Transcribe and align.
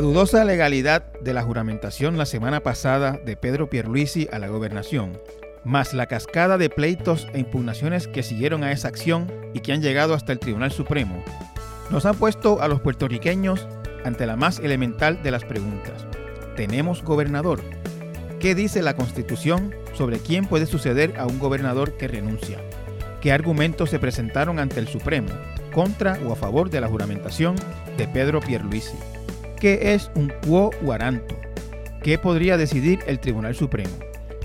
La 0.00 0.06
dudosa 0.06 0.46
legalidad 0.46 1.12
de 1.20 1.34
la 1.34 1.42
juramentación 1.42 2.16
la 2.16 2.24
semana 2.24 2.60
pasada 2.60 3.20
de 3.22 3.36
Pedro 3.36 3.68
Pierluisi 3.68 4.28
a 4.32 4.38
la 4.38 4.48
gobernación, 4.48 5.20
más 5.62 5.92
la 5.92 6.06
cascada 6.06 6.56
de 6.56 6.70
pleitos 6.70 7.28
e 7.34 7.40
impugnaciones 7.40 8.08
que 8.08 8.22
siguieron 8.22 8.64
a 8.64 8.72
esa 8.72 8.88
acción 8.88 9.30
y 9.52 9.60
que 9.60 9.74
han 9.74 9.82
llegado 9.82 10.14
hasta 10.14 10.32
el 10.32 10.38
Tribunal 10.38 10.72
Supremo, 10.72 11.22
nos 11.90 12.06
han 12.06 12.16
puesto 12.16 12.62
a 12.62 12.68
los 12.68 12.80
puertorriqueños 12.80 13.68
ante 14.02 14.24
la 14.24 14.36
más 14.36 14.58
elemental 14.60 15.22
de 15.22 15.32
las 15.32 15.44
preguntas. 15.44 16.06
¿Tenemos 16.56 17.04
gobernador? 17.04 17.60
¿Qué 18.38 18.54
dice 18.54 18.80
la 18.80 18.96
Constitución 18.96 19.74
sobre 19.92 20.18
quién 20.18 20.46
puede 20.46 20.64
suceder 20.64 21.12
a 21.18 21.26
un 21.26 21.38
gobernador 21.38 21.98
que 21.98 22.08
renuncia? 22.08 22.58
¿Qué 23.20 23.32
argumentos 23.32 23.90
se 23.90 23.98
presentaron 23.98 24.60
ante 24.60 24.80
el 24.80 24.88
Supremo, 24.88 25.28
contra 25.74 26.18
o 26.26 26.32
a 26.32 26.36
favor 26.36 26.70
de 26.70 26.80
la 26.80 26.88
juramentación 26.88 27.54
de 27.98 28.08
Pedro 28.08 28.40
Pierluisi? 28.40 28.96
¿Qué 29.60 29.92
es 29.92 30.10
un 30.14 30.32
quo 30.46 30.70
waranto? 30.80 31.38
¿Qué 32.02 32.16
podría 32.16 32.56
decidir 32.56 33.00
el 33.06 33.20
Tribunal 33.20 33.54
Supremo? 33.54 33.94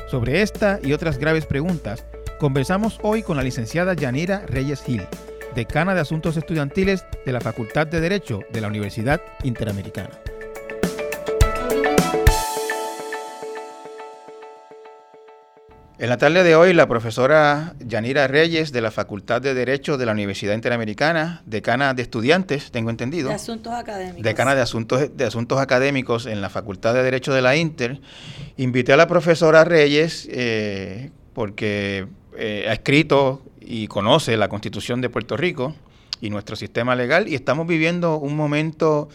Sobre 0.08 0.42
esta 0.42 0.78
y 0.84 0.92
otras 0.92 1.18
graves 1.18 1.46
preguntas, 1.46 2.04
conversamos 2.38 3.00
hoy 3.02 3.23
con 3.23 3.38
la 3.38 3.44
licenciada 3.44 3.94
Yanira 3.94 4.46
Reyes 4.46 4.84
Gil, 4.84 5.08
decana 5.56 5.96
de 5.96 6.02
Asuntos 6.02 6.36
Estudiantiles 6.36 7.06
de 7.26 7.32
la 7.32 7.40
Facultad 7.40 7.88
de 7.88 8.02
Derecho 8.02 8.42
de 8.52 8.59
la 8.59 8.68
Universidad 8.68 9.22
Interamericana. 9.44 10.09
En 15.98 16.09
la 16.09 16.17
tarde 16.17 16.44
de 16.44 16.58
hoy, 16.58 16.73
la 16.73 16.90
profesora 16.90 17.73
Yanira 17.80 18.27
Reyes 18.27 18.73
de 18.73 18.81
la 18.81 18.91
Facultad 18.91 19.41
de 19.41 19.53
Derecho 19.53 19.98
de 19.98 20.05
la 20.05 20.12
Universidad 20.12 20.53
Interamericana, 20.53 21.41
decana 21.45 21.94
de 21.94 22.02
estudiantes, 22.02 22.70
tengo 22.70 22.90
entendido. 22.90 23.30
De 23.30 23.36
asuntos 23.36 23.72
académicos. 23.73 24.22
Decana 24.22 24.55
de 24.55 24.62
asuntos, 24.62 25.16
de 25.16 25.23
asuntos 25.23 25.58
académicos 25.58 26.25
en 26.25 26.42
la 26.42 26.50
Facultad 26.50 26.94
de 26.94 27.02
Derecho 27.02 27.33
de 27.33 27.42
la 27.42 27.55
Inter. 27.55 28.02
Invité 28.58 28.92
a 28.92 28.97
la 28.97 29.08
profesora 29.08 29.64
Reyes 29.64 30.28
eh, 30.30 31.11
porque 31.33 32.08
eh, 32.38 32.66
ha 32.67 32.73
escrito 32.73 33.42
y 33.61 33.88
conoce 33.88 34.36
la 34.36 34.50
Constitución 34.50 35.00
de 35.00 35.09
Puerto 35.09 35.38
Rico 35.38 35.75
y 36.20 36.30
nuestro 36.30 36.58
sistema 36.58 36.95
legal 36.95 37.30
y 37.30 37.36
estamos 37.36 37.67
viviendo 37.67 38.17
un 38.17 38.36
momento 38.36 39.08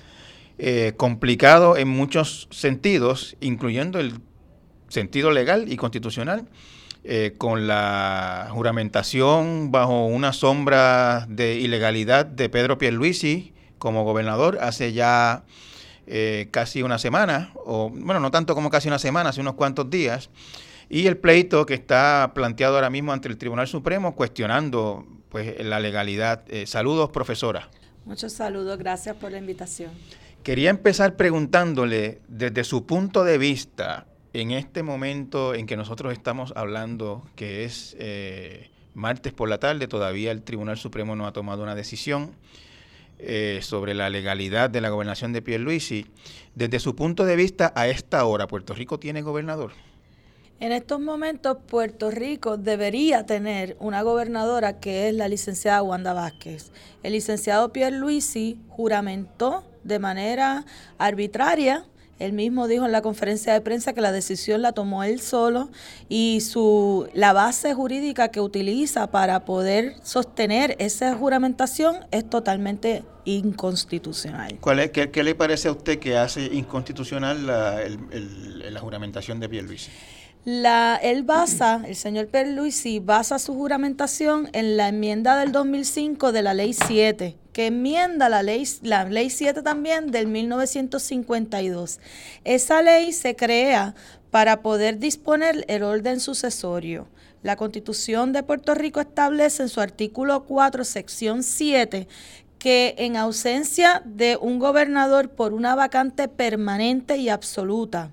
eh, 0.59 0.95
complicado 0.97 1.77
en 1.77 1.89
muchos 1.89 2.49
sentidos, 2.51 3.37
incluyendo 3.41 4.01
el 4.01 4.15
sentido 4.91 5.31
legal 5.31 5.73
y 5.73 5.77
constitucional, 5.77 6.47
eh, 7.03 7.35
con 7.39 7.67
la 7.67 8.49
juramentación 8.51 9.73
bajo 9.73 10.05
una 10.05 10.35
sombra 10.35 11.25
de 11.31 11.55
ilegalidad 11.55 12.27
de 12.27 12.51
Pedro 12.51 12.77
Pierluisi 12.77 13.55
como 13.79 14.05
gobernador 14.05 14.59
hace 14.61 14.93
ya 14.93 15.45
eh, 16.07 16.49
casi 16.51 16.83
una 16.83 16.99
semana, 16.99 17.53
o 17.55 17.89
bueno, 17.89 18.21
no 18.21 18.31
tanto 18.31 18.55
como 18.55 18.69
casi 18.69 18.89
una 18.89 18.99
semana, 18.99 19.31
hace 19.31 19.41
unos 19.41 19.55
cuantos 19.55 19.89
días, 19.89 20.29
y 20.91 21.07
el 21.07 21.17
pleito 21.17 21.65
que 21.65 21.75
está 21.75 22.33
planteado 22.35 22.75
ahora 22.75 22.91
mismo 22.91 23.13
ante 23.13 23.29
el 23.29 23.39
Tribunal 23.39 23.69
Supremo 23.69 24.15
cuestionando 24.15 25.07
pues 25.31 25.65
la 25.65 25.81
legalidad. 25.81 26.43
Eh, 26.49 26.67
saludos, 26.67 27.11
profesora. 27.11 27.71
Muchos 28.05 28.33
saludos, 28.33 28.77
gracias 28.79 29.17
por 29.17 29.31
la 29.31 29.39
invitación. 29.39 29.93
Quería 30.43 30.71
empezar 30.71 31.17
preguntándole 31.17 32.21
desde 32.29 32.65
su 32.65 32.87
punto 32.87 33.25
de 33.25 33.39
vista, 33.39 34.07
en 34.33 34.53
este 34.53 34.83
momento 34.83 35.55
en 35.55 35.67
que 35.67 35.77
nosotros 35.77 36.13
estamos 36.13 36.53
hablando, 36.57 37.27
que 37.35 37.65
es 37.65 37.97
eh, 37.99 38.71
martes 38.95 39.33
por 39.33 39.49
la 39.49 39.59
tarde, 39.59 39.89
todavía 39.89 40.31
el 40.31 40.43
Tribunal 40.43 40.79
Supremo 40.79 41.17
no 41.17 41.27
ha 41.27 41.33
tomado 41.33 41.63
una 41.63 41.75
decisión 41.75 42.33
eh, 43.19 43.61
sobre 43.63 43.95
la 43.95 44.09
legalidad 44.09 44.71
de 44.71 44.81
la 44.81 44.89
gobernación 44.89 45.33
de 45.33 45.43
Pierluisi. 45.43 46.07
Desde 46.55 46.79
su 46.79 46.95
punto 46.95 47.25
de 47.25 47.37
vista, 47.37 47.73
a 47.75 47.89
esta 47.89 48.25
hora, 48.25 48.47
¿Puerto 48.47 48.73
Rico 48.75 48.99
tiene 48.99 49.23
gobernador? 49.23 49.73
En 50.61 50.73
estos 50.73 51.01
momentos, 51.01 51.57
Puerto 51.67 52.11
Rico 52.11 52.57
debería 52.57 53.25
tener 53.25 53.77
una 53.81 54.03
gobernadora 54.03 54.79
que 54.79 55.09
es 55.09 55.15
la 55.15 55.27
licenciada 55.27 55.83
Wanda 55.83 56.13
Vázquez. 56.13 56.71
El 57.03 57.15
licenciado 57.15 57.73
Pierluisi 57.73 58.59
juramentó 58.69 59.65
de 59.85 59.99
manera 59.99 60.67
arbitraria 60.99 61.87
él 62.21 62.33
mismo 62.33 62.69
dijo 62.69 62.87
en 62.87 62.93
la 62.93 63.03
conferencia 63.03 63.53
de 63.53 63.61
prensa 63.61 63.93
que 63.93 64.01
la 64.01 64.13
decisión 64.13 64.63
la 64.63 64.73
tomó 64.73 65.03
él 65.03 65.21
solo 65.21 65.71
y 66.09 66.41
su 66.43 67.09
la 67.15 67.33
base 67.33 67.75
jurídica 67.75 68.29
que 68.29 68.41
utiliza 68.41 69.11
para 69.11 69.45
poder 69.45 69.97
sostener 70.03 70.77
esa 70.79 71.15
juramentación 71.17 71.97
es 72.11 72.29
totalmente 72.29 73.03
inconstitucional. 73.25 74.59
¿Cuál 74.61 74.81
es, 74.81 74.91
qué, 74.91 75.25
le 75.25 75.35
parece 75.35 75.69
a 75.69 75.73
usted 75.73 75.99
que 75.99 76.17
hace 76.17 76.45
inconstitucional 76.45 77.47
la, 77.47 77.81
la 78.71 78.81
juramentación 78.81 79.41
de 79.41 79.49
Pierluisi? 79.49 79.91
La, 80.47 80.99
él 81.03 81.23
basa, 81.23 81.83
el 81.87 81.95
señor 81.95 82.29
Pierluisi 82.29 82.99
basa 82.99 83.39
su 83.39 83.53
juramentación 83.53 84.49
en 84.55 84.79
la 84.79 84.89
enmienda 84.89 85.39
del 85.39 85.53
2005 85.53 86.33
de 86.33 86.41
la 86.41 86.55
ley 86.55 86.73
7, 86.73 87.37
que 87.53 87.67
enmienda 87.67 88.31
la 88.31 88.43
ley, 88.43 88.67
la 88.81 89.05
ley 89.05 89.29
7 89.29 89.61
también 89.61 90.11
del 90.11 90.29
1952. 90.29 92.01
Esa 92.45 92.81
ley 92.81 93.13
se 93.13 93.37
crea 93.37 93.95
para 94.31 94.63
poder 94.63 94.99
disponer 94.99 95.67
el 95.69 95.83
orden 95.83 96.21
sucesorio. 96.21 97.07
La 97.43 97.57
Constitución 97.57 98.33
de 98.33 98.43
Puerto 98.43 98.75
Rico 98.75 99.01
establece 99.01 99.65
en 99.65 99.69
su 99.69 99.83
artículo 99.83 100.45
4, 100.45 100.85
sección 100.85 101.43
7, 101.43 102.09
que 102.59 102.95
en 102.97 103.19
ausencia 103.19 104.03
de 104.07 104.39
un 104.41 104.59
gobernador 104.59 105.29
por 105.29 105.53
una 105.53 105.75
vacante 105.75 106.29
permanente 106.29 107.19
y 107.19 107.29
absoluta, 107.29 108.11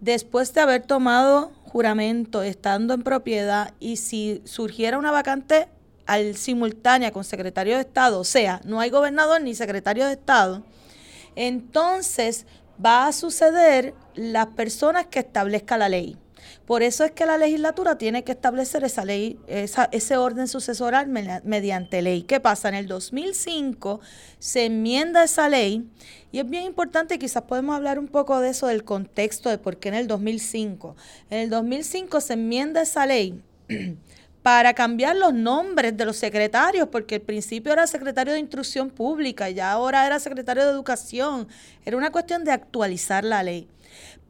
después 0.00 0.52
de 0.54 0.60
haber 0.60 0.82
tomado 0.82 1.52
juramento, 1.64 2.42
estando 2.42 2.94
en 2.94 3.02
propiedad, 3.02 3.74
y 3.78 3.96
si 3.96 4.42
surgiera 4.44 4.98
una 4.98 5.12
vacante 5.12 5.68
al 6.06 6.34
simultánea 6.34 7.12
con 7.12 7.22
secretario 7.22 7.76
de 7.76 7.82
Estado, 7.82 8.18
o 8.18 8.24
sea, 8.24 8.60
no 8.64 8.80
hay 8.80 8.90
gobernador 8.90 9.40
ni 9.40 9.54
secretario 9.54 10.06
de 10.06 10.12
Estado, 10.12 10.64
entonces 11.36 12.46
va 12.84 13.06
a 13.06 13.12
suceder 13.12 13.94
las 14.14 14.46
personas 14.48 15.06
que 15.06 15.20
establezca 15.20 15.78
la 15.78 15.88
ley. 15.88 16.16
Por 16.66 16.82
eso 16.82 17.04
es 17.04 17.12
que 17.12 17.26
la 17.26 17.38
legislatura 17.38 17.98
tiene 17.98 18.24
que 18.24 18.32
establecer 18.32 18.84
esa 18.84 19.04
ley, 19.04 19.38
ese 19.46 20.16
orden 20.16 20.48
sucesoral 20.48 21.08
mediante 21.08 22.02
ley. 22.02 22.22
¿Qué 22.22 22.40
pasa? 22.40 22.68
En 22.68 22.74
el 22.74 22.86
2005 22.86 24.00
se 24.38 24.66
enmienda 24.66 25.24
esa 25.24 25.48
ley 25.48 25.88
y 26.32 26.38
es 26.38 26.48
bien 26.48 26.64
importante, 26.64 27.18
quizás 27.18 27.42
podemos 27.42 27.74
hablar 27.74 27.98
un 27.98 28.08
poco 28.08 28.38
de 28.40 28.50
eso, 28.50 28.68
del 28.68 28.84
contexto 28.84 29.50
de 29.50 29.58
por 29.58 29.78
qué 29.78 29.88
en 29.88 29.94
el 29.94 30.06
2005. 30.06 30.96
En 31.30 31.38
el 31.38 31.50
2005 31.50 32.20
se 32.20 32.34
enmienda 32.34 32.82
esa 32.82 33.06
ley 33.06 33.42
para 34.42 34.72
cambiar 34.74 35.16
los 35.16 35.34
nombres 35.34 35.96
de 35.96 36.04
los 36.04 36.16
secretarios, 36.16 36.88
porque 36.88 37.16
al 37.16 37.20
principio 37.22 37.72
era 37.72 37.86
secretario 37.86 38.32
de 38.32 38.38
Instrucción 38.38 38.90
Pública, 38.90 39.50
ya 39.50 39.72
ahora 39.72 40.06
era 40.06 40.20
secretario 40.20 40.64
de 40.64 40.70
Educación. 40.70 41.48
Era 41.84 41.96
una 41.96 42.12
cuestión 42.12 42.44
de 42.44 42.52
actualizar 42.52 43.24
la 43.24 43.42
ley 43.42 43.68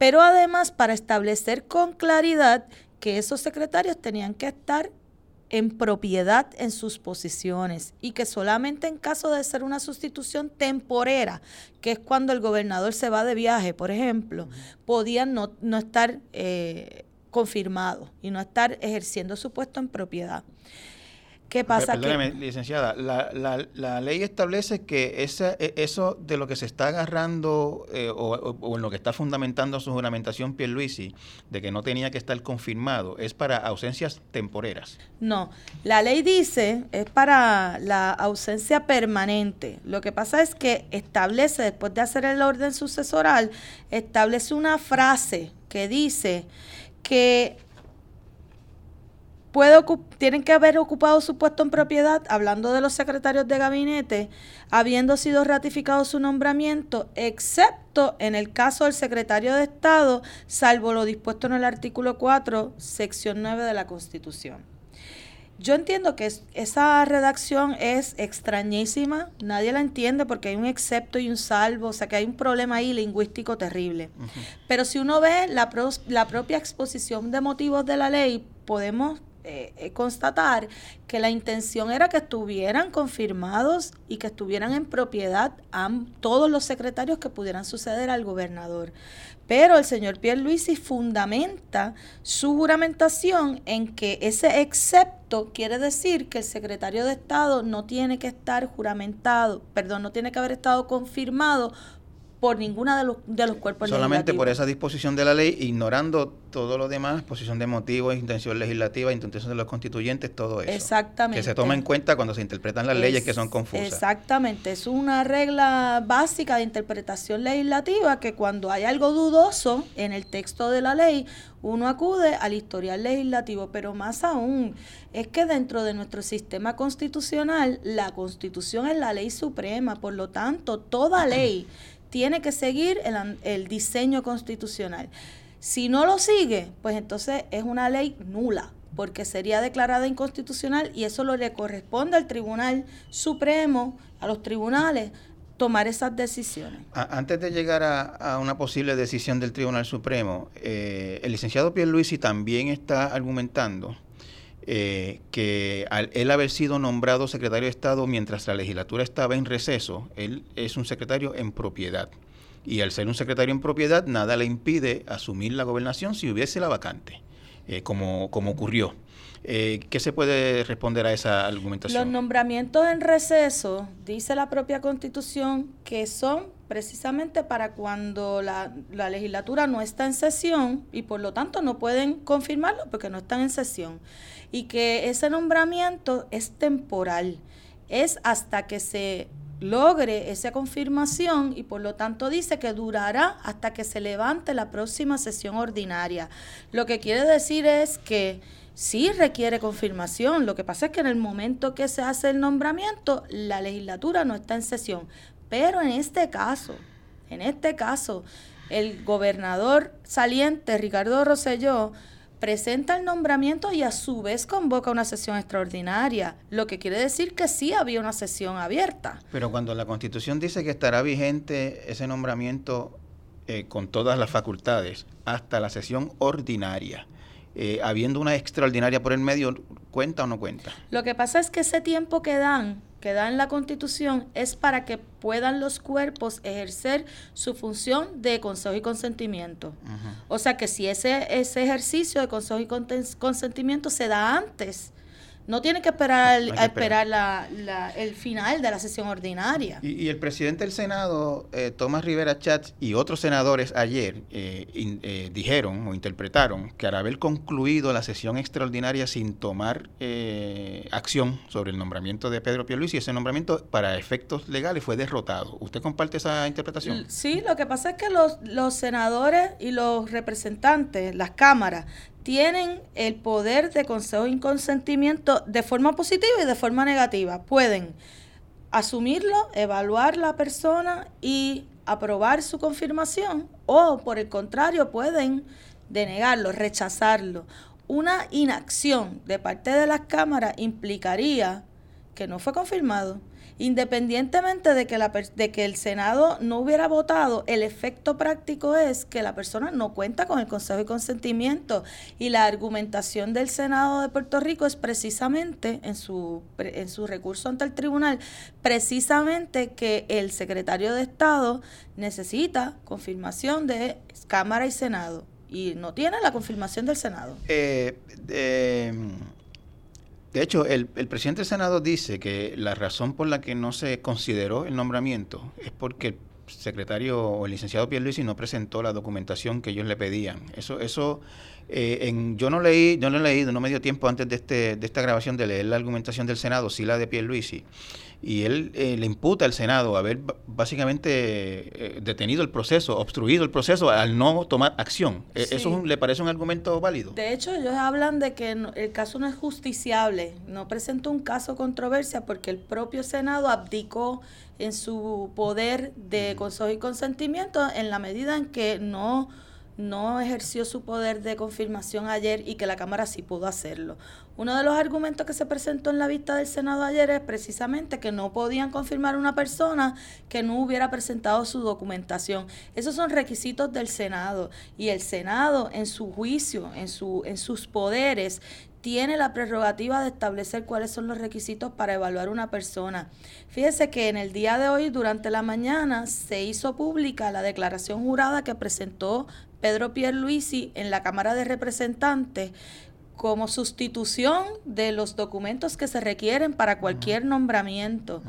pero 0.01 0.19
además 0.19 0.71
para 0.71 0.93
establecer 0.93 1.65
con 1.65 1.93
claridad 1.93 2.65
que 2.99 3.19
esos 3.19 3.39
secretarios 3.39 4.01
tenían 4.01 4.33
que 4.33 4.47
estar 4.47 4.89
en 5.51 5.69
propiedad 5.77 6.47
en 6.57 6.71
sus 6.71 6.97
posiciones 6.97 7.93
y 8.01 8.13
que 8.13 8.25
solamente 8.25 8.87
en 8.87 8.97
caso 8.97 9.29
de 9.29 9.43
ser 9.43 9.61
una 9.61 9.79
sustitución 9.79 10.49
temporera, 10.49 11.43
que 11.81 11.91
es 11.91 11.99
cuando 11.99 12.33
el 12.33 12.39
gobernador 12.39 12.93
se 12.93 13.11
va 13.11 13.23
de 13.23 13.35
viaje, 13.35 13.75
por 13.75 13.91
ejemplo, 13.91 14.49
podían 14.87 15.35
no, 15.35 15.51
estar 15.77 16.17
eh, 16.33 17.05
confirmados 17.29 18.09
y 18.23 18.31
no 18.31 18.39
estar 18.39 18.79
ejerciendo 18.81 19.35
su 19.35 19.51
puesto 19.51 19.79
en 19.79 19.87
propiedad. 19.87 20.43
¿Qué 21.51 21.65
pasa? 21.65 21.99
Perdóneme, 21.99 22.31
licenciada, 22.31 22.95
la, 22.95 23.99
ley 23.99 24.23
establece 24.23 24.85
que 24.85 25.21
ese, 25.21 25.57
e, 25.59 25.73
eso 25.75 26.17
de 26.17 26.37
lo 26.37 26.47
que 26.47 26.55
se 26.55 26.65
está 26.65 26.87
agarrando 26.87 27.85
eh, 27.91 28.09
o, 28.09 28.73
en 28.77 28.81
lo 28.81 28.89
que 28.89 28.95
está 28.95 29.11
fundamentando 29.11 29.81
su 29.81 29.91
juramentación 29.91 30.53
Pierluisi, 30.53 31.13
de 31.49 31.61
que 31.61 31.69
no 31.69 31.83
tenía 31.83 32.09
que 32.09 32.17
estar 32.17 32.41
confirmado, 32.41 33.17
es 33.17 33.33
para 33.33 33.57
ausencias 33.57 34.21
temporeras. 34.31 34.97
No, 35.19 35.49
la 35.83 36.01
ley 36.01 36.21
dice 36.21 36.85
es 36.93 37.09
para 37.09 37.79
la 37.79 38.11
ausencia 38.11 38.87
permanente. 38.87 39.81
Lo 39.83 39.99
que 39.99 40.13
pasa 40.13 40.41
es 40.41 40.55
que 40.55 40.85
establece, 40.91 41.63
después 41.63 41.93
de 41.93 41.99
hacer 41.99 42.23
el 42.23 42.41
orden 42.41 42.73
sucesoral, 42.73 43.51
establece 43.89 44.53
una 44.53 44.77
frase 44.77 45.51
que 45.67 45.89
dice 45.89 46.45
que 47.03 47.57
puede 49.51 49.83
tienen 50.17 50.43
que 50.43 50.53
haber 50.53 50.77
ocupado 50.77 51.21
su 51.21 51.37
puesto 51.37 51.63
en 51.63 51.69
propiedad, 51.69 52.23
hablando 52.29 52.73
de 52.73 52.81
los 52.81 52.93
secretarios 52.93 53.47
de 53.47 53.57
gabinete, 53.57 54.29
habiendo 54.69 55.17
sido 55.17 55.43
ratificado 55.43 56.05
su 56.05 56.19
nombramiento, 56.19 57.09
excepto 57.15 58.15
en 58.19 58.35
el 58.35 58.53
caso 58.53 58.85
del 58.85 58.93
secretario 58.93 59.53
de 59.55 59.63
Estado, 59.63 60.21
salvo 60.47 60.93
lo 60.93 61.05
dispuesto 61.05 61.47
en 61.47 61.53
el 61.53 61.63
artículo 61.63 62.17
4, 62.17 62.73
sección 62.77 63.41
9 63.41 63.63
de 63.63 63.73
la 63.73 63.87
Constitución. 63.87 64.71
Yo 65.59 65.75
entiendo 65.75 66.15
que 66.15 66.31
esa 66.55 67.05
redacción 67.05 67.75
es 67.79 68.15
extrañísima, 68.17 69.29
nadie 69.43 69.71
la 69.71 69.79
entiende 69.79 70.25
porque 70.25 70.49
hay 70.49 70.55
un 70.55 70.65
excepto 70.65 71.19
y 71.19 71.29
un 71.29 71.37
salvo, 71.37 71.89
o 71.89 71.93
sea 71.93 72.07
que 72.07 72.15
hay 72.15 72.25
un 72.25 72.35
problema 72.35 72.77
ahí 72.77 72.93
lingüístico 72.93 73.59
terrible. 73.59 74.09
Pero 74.67 74.85
si 74.85 74.97
uno 74.97 75.21
ve 75.21 75.47
la, 75.47 75.69
la 76.07 76.27
propia 76.27 76.57
exposición 76.57 77.29
de 77.29 77.41
motivos 77.41 77.85
de 77.85 77.95
la 77.95 78.09
ley, 78.09 78.43
podemos 78.65 79.21
eh, 79.43 79.73
eh, 79.77 79.91
constatar 79.91 80.67
que 81.07 81.19
la 81.19 81.29
intención 81.29 81.91
era 81.91 82.09
que 82.09 82.17
estuvieran 82.17 82.91
confirmados 82.91 83.93
y 84.07 84.17
que 84.17 84.27
estuvieran 84.27 84.73
en 84.73 84.85
propiedad 84.85 85.53
a 85.71 85.89
todos 86.19 86.49
los 86.49 86.63
secretarios 86.63 87.17
que 87.17 87.29
pudieran 87.29 87.65
suceder 87.65 88.09
al 88.09 88.23
gobernador. 88.23 88.93
Pero 89.47 89.77
el 89.77 89.83
señor 89.83 90.19
Pierluisi 90.19 90.75
fundamenta 90.75 91.93
su 92.21 92.55
juramentación 92.55 93.61
en 93.65 93.93
que 93.95 94.19
ese 94.21 94.61
excepto 94.61 95.51
quiere 95.53 95.77
decir 95.79 96.29
que 96.29 96.37
el 96.37 96.43
secretario 96.43 97.03
de 97.03 97.13
Estado 97.13 97.63
no 97.63 97.85
tiene 97.85 98.19
que 98.19 98.27
estar 98.27 98.65
juramentado, 98.67 99.61
perdón, 99.73 100.03
no 100.03 100.11
tiene 100.11 100.31
que 100.31 100.39
haber 100.39 100.53
estado 100.53 100.87
confirmado 100.87 101.73
por 102.41 102.57
ninguna 102.57 102.97
de 102.97 103.03
los, 103.03 103.17
de 103.27 103.45
los 103.45 103.57
cuerpos 103.57 103.87
Solamente 103.87 104.33
por 104.33 104.49
esa 104.49 104.65
disposición 104.65 105.15
de 105.15 105.23
la 105.23 105.35
ley, 105.35 105.55
ignorando 105.59 106.33
todo 106.49 106.79
lo 106.79 106.87
demás, 106.87 107.21
posición 107.21 107.59
de 107.59 107.67
motivos, 107.67 108.15
intención 108.15 108.57
legislativa, 108.57 109.13
intención 109.13 109.49
de 109.49 109.55
los 109.55 109.67
constituyentes, 109.67 110.35
todo 110.35 110.63
eso. 110.63 110.71
Exactamente. 110.71 111.37
Que 111.37 111.43
se 111.43 111.53
toma 111.53 111.75
en 111.75 111.83
cuenta 111.83 112.15
cuando 112.15 112.33
se 112.33 112.41
interpretan 112.41 112.87
las 112.87 112.97
leyes 112.97 113.23
que 113.23 113.35
son 113.35 113.47
confusas. 113.47 113.85
Exactamente. 113.85 114.71
Es 114.71 114.87
una 114.87 115.23
regla 115.23 116.03
básica 116.03 116.55
de 116.55 116.63
interpretación 116.63 117.43
legislativa 117.43 118.19
que 118.19 118.33
cuando 118.33 118.71
hay 118.71 118.85
algo 118.85 119.11
dudoso 119.11 119.85
en 119.95 120.11
el 120.11 120.25
texto 120.25 120.71
de 120.71 120.81
la 120.81 120.95
ley, 120.95 121.27
uno 121.61 121.87
acude 121.87 122.33
al 122.33 122.53
historial 122.53 123.03
legislativo, 123.03 123.69
pero 123.71 123.93
más 123.93 124.23
aún 124.23 124.73
es 125.13 125.27
que 125.27 125.45
dentro 125.45 125.83
de 125.83 125.93
nuestro 125.93 126.23
sistema 126.23 126.75
constitucional, 126.75 127.79
la 127.83 128.09
constitución 128.15 128.87
es 128.87 128.97
la 128.97 129.13
ley 129.13 129.29
suprema, 129.29 129.97
por 129.97 130.15
lo 130.15 130.29
tanto, 130.29 130.79
toda 130.79 131.27
ley 131.27 131.67
tiene 132.11 132.41
que 132.41 132.51
seguir 132.51 132.99
el, 133.43 133.67
diseño 133.67 134.21
constitucional. 134.21 135.09
Si 135.59 135.89
no 135.89 136.05
lo 136.05 136.19
sigue, 136.19 136.67
pues 136.81 136.95
entonces 136.95 137.45
es 137.51 137.63
una 137.63 137.89
ley 137.89 138.15
nula, 138.27 138.71
porque 138.95 139.25
sería 139.25 139.61
declarada 139.61 140.05
inconstitucional 140.07 140.91
y 140.93 141.05
eso 141.05 141.23
lo 141.23 141.37
le 141.37 141.53
corresponde 141.53 142.17
al 142.17 142.27
Tribunal 142.27 142.85
Supremo, 143.09 143.97
a 144.19 144.27
los 144.27 144.43
tribunales, 144.43 145.11
tomar 145.55 145.87
esas 145.87 146.15
decisiones. 146.15 146.81
Antes 146.93 147.39
de 147.39 147.51
llegar 147.51 147.81
a, 147.83 148.39
una 148.39 148.57
posible 148.57 148.95
decisión 148.95 149.39
del 149.39 149.53
Tribunal 149.53 149.85
Supremo, 149.85 150.49
eh, 150.55 151.21
el 151.23 151.31
licenciado 151.31 151.73
Pierluisi 151.73 152.17
también 152.17 152.67
está 152.67 153.05
argumentando 153.05 153.95
eh, 154.67 155.21
que 155.31 155.87
al 155.89 156.09
él 156.13 156.29
haber 156.29 156.51
sido 156.51 156.77
nombrado 156.77 157.27
secretario 157.27 157.65
de 157.65 157.71
Estado 157.71 158.05
mientras 158.05 158.47
la 158.47 158.53
legislatura 158.53 159.03
estaba 159.03 159.35
en 159.35 159.45
receso, 159.45 160.09
él 160.15 160.43
es 160.55 160.77
un 160.77 160.85
secretario 160.85 161.33
en 161.35 161.51
propiedad. 161.51 162.09
Y 162.63 162.81
al 162.81 162.91
ser 162.91 163.07
un 163.07 163.15
secretario 163.15 163.53
en 163.53 163.59
propiedad, 163.59 164.05
nada 164.05 164.37
le 164.37 164.45
impide 164.45 165.03
asumir 165.07 165.53
la 165.53 165.63
gobernación 165.63 166.13
si 166.13 166.29
hubiese 166.29 166.59
la 166.59 166.67
vacante, 166.67 167.21
eh, 167.67 167.81
como, 167.81 168.29
como 168.29 168.51
ocurrió. 168.51 168.93
Eh, 169.43 169.79
¿Qué 169.89 169.99
se 169.99 170.13
puede 170.13 170.63
responder 170.63 171.07
a 171.07 171.13
esa 171.13 171.47
argumentación? 171.47 172.03
Los 172.03 172.11
nombramientos 172.11 172.85
en 172.85 173.01
receso, 173.01 173.89
dice 174.05 174.35
la 174.35 174.51
propia 174.51 174.81
Constitución, 174.81 175.71
que 175.83 176.05
son 176.05 176.45
precisamente 176.67 177.43
para 177.43 177.71
cuando 177.71 178.43
la, 178.43 178.71
la, 178.91 179.09
legislatura 179.09 179.65
no 179.65 179.81
está 179.81 180.05
en 180.05 180.13
sesión 180.13 180.85
y 180.91 181.01
por 181.01 181.19
lo 181.19 181.33
tanto 181.33 181.63
no 181.63 181.79
pueden 181.79 182.19
confirmarlo 182.19 182.83
porque 182.91 183.09
no 183.09 183.17
están 183.17 183.41
en 183.41 183.49
sesión. 183.49 183.99
Y 184.51 184.63
que 184.63 185.09
ese 185.09 185.29
nombramiento 185.29 186.27
es 186.31 186.51
temporal, 186.51 187.37
es 187.87 188.19
hasta 188.23 188.67
que 188.67 188.79
se 188.79 189.29
logre 189.61 190.31
esa 190.31 190.51
confirmación 190.51 191.53
y 191.55 191.63
por 191.63 191.81
lo 191.81 191.93
tanto 191.93 192.29
dice 192.29 192.57
que 192.57 192.73
durará 192.73 193.37
hasta 193.43 193.73
que 193.73 193.83
se 193.83 194.01
levante 194.01 194.55
la 194.55 194.71
próxima 194.71 195.19
sesión 195.19 195.55
ordinaria. 195.55 196.29
Lo 196.71 196.87
que 196.87 196.99
quiere 196.99 197.23
decir 197.25 197.67
es 197.67 197.99
que 197.99 198.41
sí 198.73 199.11
requiere 199.11 199.59
confirmación. 199.59 200.47
Lo 200.47 200.55
que 200.55 200.63
pasa 200.63 200.87
es 200.87 200.91
que 200.91 201.01
en 201.01 201.07
el 201.07 201.15
momento 201.15 201.75
que 201.75 201.87
se 201.87 202.01
hace 202.01 202.31
el 202.31 202.39
nombramiento, 202.39 203.23
la 203.29 203.61
legislatura 203.61 204.25
no 204.25 204.33
está 204.33 204.55
en 204.55 204.63
sesión. 204.63 205.07
Pero 205.47 205.79
en 205.81 205.89
este 205.89 206.29
caso, 206.31 206.75
en 207.29 207.41
este 207.41 207.75
caso, 207.75 208.23
el 208.69 209.03
gobernador 209.03 209.93
saliente, 210.03 210.77
Ricardo 210.77 211.23
Rosselló, 211.23 211.91
presenta 212.41 212.97
el 212.97 213.05
nombramiento 213.05 213.71
y 213.71 213.83
a 213.83 213.91
su 213.91 214.23
vez 214.23 214.47
convoca 214.47 214.89
una 214.89 215.05
sesión 215.05 215.37
extraordinaria, 215.37 216.35
lo 216.49 216.65
que 216.67 216.79
quiere 216.79 216.99
decir 216.99 217.35
que 217.35 217.47
sí 217.47 217.71
había 217.71 217.99
una 217.99 218.11
sesión 218.11 218.57
abierta. 218.57 219.19
Pero 219.31 219.51
cuando 219.51 219.75
la 219.75 219.85
Constitución 219.85 220.39
dice 220.39 220.63
que 220.63 220.71
estará 220.71 221.03
vigente 221.03 221.89
ese 221.89 222.07
nombramiento 222.07 222.97
eh, 223.47 223.65
con 223.69 223.87
todas 223.87 224.17
las 224.17 224.31
facultades 224.31 225.05
hasta 225.23 225.59
la 225.59 225.69
sesión 225.69 226.11
ordinaria, 226.17 227.05
eh, 227.53 227.79
habiendo 227.83 228.19
una 228.19 228.35
extraordinaria 228.35 229.03
por 229.03 229.13
el 229.13 229.19
medio, 229.19 229.53
¿cuenta 229.91 230.23
o 230.23 230.27
no 230.27 230.39
cuenta? 230.39 230.71
Lo 230.89 231.03
que 231.03 231.13
pasa 231.13 231.39
es 231.39 231.51
que 231.51 231.59
ese 231.59 231.79
tiempo 231.79 232.23
que 232.23 232.37
dan, 232.37 232.81
que 233.01 233.13
da 233.13 233.27
en 233.27 233.37
la 233.37 233.49
Constitución, 233.49 234.27
es 234.33 234.55
para 234.55 234.85
que 234.85 234.97
puedan 234.97 235.59
los 235.59 235.79
cuerpos 235.79 236.39
ejercer 236.43 237.05
su 237.33 237.53
función 237.53 238.21
de 238.21 238.39
consejo 238.39 238.75
y 238.75 238.81
consentimiento. 238.81 239.73
O 240.29 240.39
sea 240.39 240.55
que 240.55 240.67
si 240.67 240.87
ese, 240.87 241.27
ese 241.29 241.63
ejercicio 241.63 242.21
de 242.21 242.27
consejo 242.29 242.59
y 242.59 242.67
consentimiento 243.17 243.89
se 243.89 244.07
da 244.07 244.37
antes, 244.37 244.93
no 245.47 245.61
tiene 245.61 245.81
que 245.81 245.89
esperar, 245.89 246.41
a 246.57 246.65
esperar 246.65 247.07
la, 247.07 247.47
el 247.95 248.15
final 248.15 248.61
de 248.61 248.71
la 248.71 248.79
sesión 248.79 249.07
ordinaria. 249.07 249.79
Y, 249.81 250.09
el 250.09 250.17
presidente 250.17 250.63
del 250.63 250.71
Senado, 250.71 251.47
eh, 251.51 251.71
Tomás 251.71 252.05
Rivera 252.05 252.39
Chatz, 252.39 252.73
y 252.79 252.93
otros 252.93 253.19
senadores 253.19 253.73
ayer 253.75 254.23
eh, 254.31 254.67
eh, 254.73 255.29
dijeron 255.33 255.87
o 255.87 255.93
interpretaron 255.93 256.71
que 256.71 256.87
al 256.87 256.95
haber 256.95 257.19
concluido 257.19 257.93
la 257.93 258.03
sesión 258.03 258.37
extraordinaria 258.37 259.07
sin 259.07 259.33
tomar 259.33 259.89
acción 260.91 261.39
sobre 261.47 261.71
el 261.71 261.77
nombramiento 261.77 262.29
de 262.29 262.41
Pedro 262.41 262.65
Pierluisi, 262.65 262.97
ese 262.97 263.13
nombramiento 263.13 263.65
para 263.65 263.97
efectos 263.97 264.49
legales 264.49 264.83
fue 264.83 264.97
derrotado. 264.97 265.57
¿Usted 265.59 265.81
comparte 265.81 266.17
esa 266.17 266.47
interpretación? 266.47 267.05
Sí, 267.07 267.41
lo 267.47 267.55
que 267.55 267.65
pasa 267.65 267.91
es 267.91 267.95
que 267.97 268.09
los, 268.09 268.37
los 268.43 268.73
senadores 268.73 269.51
y 269.59 269.71
los 269.71 270.11
representantes, 270.11 271.15
las 271.15 271.31
cámaras, 271.31 271.85
tienen 272.23 272.81
el 272.95 273.15
poder 273.15 273.71
de 273.71 273.85
consejo 273.85 274.27
y 274.27 274.39
consentimiento 274.39 275.41
de 275.41 275.63
forma 275.63 275.93
positiva 275.95 276.41
y 276.41 276.45
de 276.45 276.55
forma 276.55 276.85
negativa. 276.85 277.43
Pueden 277.43 277.93
asumirlo, 278.71 279.49
evaluar 279.53 280.17
la 280.17 280.35
persona 280.35 281.07
y 281.21 281.65
aprobar 281.85 282.41
su 282.41 282.59
confirmación 282.59 283.49
o 283.65 283.97
por 283.97 284.19
el 284.19 284.29
contrario 284.29 284.91
pueden 284.91 285.43
denegarlo, 285.89 286.51
rechazarlo. 286.51 287.45
Una 287.87 288.27
inacción 288.31 289.21
de 289.25 289.39
parte 289.39 289.71
de 289.71 289.87
las 289.87 290.01
cámaras 290.01 290.53
implicaría 290.57 291.63
que 292.15 292.27
no 292.27 292.39
fue 292.39 292.53
confirmado 292.53 293.19
Independientemente 293.61 294.73
de 294.73 294.87
que, 294.87 294.97
la, 294.97 295.09
de 295.09 295.51
que 295.51 295.65
el 295.65 295.75
Senado 295.75 296.39
no 296.41 296.57
hubiera 296.57 296.87
votado, 296.87 297.43
el 297.45 297.61
efecto 297.61 298.17
práctico 298.17 298.75
es 298.75 299.05
que 299.05 299.21
la 299.21 299.35
persona 299.35 299.69
no 299.69 299.93
cuenta 299.93 300.25
con 300.25 300.39
el 300.39 300.47
consejo 300.47 300.79
de 300.79 300.85
consentimiento. 300.85 301.83
Y 302.17 302.29
la 302.29 302.45
argumentación 302.45 303.33
del 303.33 303.49
Senado 303.49 304.01
de 304.01 304.09
Puerto 304.09 304.39
Rico 304.39 304.65
es 304.65 304.75
precisamente, 304.75 305.79
en 305.83 305.93
su, 305.95 306.41
recurso 307.05 307.49
ante 307.49 307.63
el 307.63 307.73
tribunal, 307.73 308.17
precisamente 308.63 309.73
que 309.73 310.07
el 310.07 310.31
secretario 310.31 310.95
de 310.95 311.03
Estado 311.03 311.61
necesita 311.97 312.79
confirmación 312.83 313.67
de 313.67 313.99
Cámara 314.25 314.65
y 314.65 314.71
Senado. 314.71 315.23
Y 315.49 315.75
no 315.75 315.93
tiene 315.93 316.17
la 316.23 316.31
confirmación 316.31 316.87
del 316.87 316.95
Senado. 316.97 317.37
Eh, 317.47 317.95
eh 318.27 318.91
de 320.33 320.41
hecho, 320.41 320.65
el, 320.65 320.87
presidente 320.87 321.39
del 321.39 321.45
Senado 321.45 321.81
dice 321.81 322.19
que 322.19 322.53
la 322.55 322.73
razón 322.73 323.13
por 323.13 323.27
la 323.27 323.41
que 323.41 323.53
no 323.53 323.73
se 323.73 324.01
consideró 324.01 324.65
el 324.65 324.75
nombramiento 324.75 325.51
es 325.57 325.71
porque 325.71 326.07
el 326.07 326.17
secretario 326.47 327.21
o 327.21 327.45
el 327.45 327.51
licenciado 327.51 327.89
Pierluisi 327.89 328.23
no 328.23 328.37
presentó 328.37 328.81
la 328.81 328.93
documentación 328.93 329.61
que 329.61 329.71
ellos 329.71 329.85
le 329.85 329.97
pedían. 329.97 330.41
Eso, 330.55 330.79
eso 330.79 331.19
eh, 331.71 332.07
en, 332.07 332.37
yo 332.37 332.49
no 332.49 332.59
leí, 332.59 332.97
yo 332.99 333.09
no 333.09 333.17
he 333.17 333.21
leído, 333.21 333.51
no 333.51 333.59
me 333.59 333.69
dio 333.69 333.81
tiempo 333.81 334.07
antes 334.07 334.27
de, 334.27 334.35
este, 334.35 334.75
de 334.75 334.85
esta 334.85 335.01
grabación 335.01 335.37
de 335.37 335.47
leer 335.47 335.65
la 335.65 335.75
argumentación 335.75 336.27
del 336.27 336.37
Senado, 336.37 336.69
sí 336.69 336.85
la 336.85 336.97
de 336.97 337.07
Pierluisi 337.07 337.63
y 338.21 338.43
él 338.43 338.71
eh, 338.75 338.95
le 338.97 339.05
imputa 339.05 339.45
al 339.45 339.53
Senado 339.53 339.97
haber 339.97 340.19
básicamente 340.45 341.09
eh, 341.09 342.01
detenido 342.01 342.43
el 342.43 342.49
proceso, 342.49 342.97
obstruido 342.97 343.43
el 343.43 343.49
proceso 343.49 343.89
al 343.89 344.17
no 344.17 344.45
tomar 344.45 344.75
acción. 344.77 345.25
E, 345.33 345.47
¿Eso 345.51 345.83
le 345.83 345.97
parece 345.97 346.21
un 346.21 346.27
argumento 346.27 346.79
válido? 346.79 347.13
De 347.13 347.33
hecho, 347.33 347.53
ellos 347.53 347.73
hablan 347.73 348.19
de 348.19 348.33
que 348.33 348.51
el 348.51 348.91
caso 348.91 349.17
no 349.17 349.27
es 349.27 349.35
justiciable, 349.35 350.35
no 350.47 350.67
presentó 350.67 351.09
un 351.09 351.21
caso 351.21 351.55
controversia 351.55 352.25
porque 352.25 352.51
el 352.51 352.57
propio 352.57 353.01
Senado 353.03 353.49
abdicó 353.49 354.21
en 354.59 354.73
su 354.73 355.31
poder 355.35 355.91
de 355.95 356.35
consejo 356.35 356.69
y 356.69 356.77
consentimiento 356.77 357.67
en 357.75 357.89
la 357.89 357.97
medida 357.97 358.37
en 358.37 358.45
que 358.45 358.77
no 358.79 359.29
no 359.77 360.19
ejerció 360.19 360.65
su 360.65 360.81
poder 360.81 361.21
de 361.21 361.35
confirmación 361.35 362.07
ayer 362.07 362.47
y 362.47 362.55
que 362.55 362.65
la 362.65 362.75
Cámara 362.75 363.05
sí 363.05 363.21
pudo 363.21 363.47
hacerlo. 363.47 363.97
Uno 364.37 364.57
de 364.57 364.63
los 364.63 364.75
argumentos 364.75 365.25
que 365.25 365.33
se 365.33 365.45
presentó 365.45 365.89
en 365.89 365.99
la 365.99 366.07
vista 366.07 366.35
del 366.35 366.47
Senado 366.47 366.83
ayer 366.83 367.09
es 367.09 367.19
precisamente 367.19 367.99
que 367.99 368.11
no 368.11 368.33
podían 368.33 368.71
confirmar 368.71 369.17
una 369.17 369.35
persona 369.35 369.95
que 370.29 370.43
no 370.43 370.59
hubiera 370.61 370.89
presentado 370.89 371.45
su 371.45 371.59
documentación. 371.59 372.47
Esos 372.75 372.95
son 372.95 373.09
requisitos 373.09 373.71
del 373.71 373.87
Senado 373.87 374.49
y 374.77 374.89
el 374.89 375.01
Senado 375.01 375.69
en 375.73 375.85
su 375.85 376.11
juicio, 376.11 376.71
en, 376.75 376.87
su, 376.87 377.23
en 377.25 377.37
sus 377.37 377.67
poderes, 377.67 378.41
tiene 378.81 379.15
la 379.15 379.33
prerrogativa 379.33 380.01
de 380.01 380.07
establecer 380.07 380.65
cuáles 380.65 380.91
son 380.91 381.07
los 381.07 381.19
requisitos 381.19 381.71
para 381.71 381.93
evaluar 381.93 382.29
una 382.29 382.49
persona. 382.49 383.09
Fíjese 383.47 383.91
que 383.91 384.09
en 384.09 384.17
el 384.17 384.33
día 384.33 384.57
de 384.57 384.69
hoy, 384.69 384.89
durante 384.89 385.29
la 385.29 385.43
mañana, 385.43 386.07
se 386.07 386.43
hizo 386.43 386.75
pública 386.75 387.31
la 387.31 387.43
declaración 387.43 388.03
jurada 388.03 388.43
que 388.43 388.55
presentó 388.55 389.27
Pedro 389.61 389.93
Pierluisi 389.93 390.71
en 390.75 390.89
la 390.89 391.03
Cámara 391.03 391.33
de 391.35 391.45
Representantes 391.45 392.51
como 393.15 393.47
sustitución 393.47 394.45
de 394.65 394.91
los 394.91 395.15
documentos 395.15 395.77
que 395.77 395.87
se 395.87 396.01
requieren 396.01 396.53
para 396.53 396.79
cualquier 396.79 397.23
nombramiento. 397.23 398.23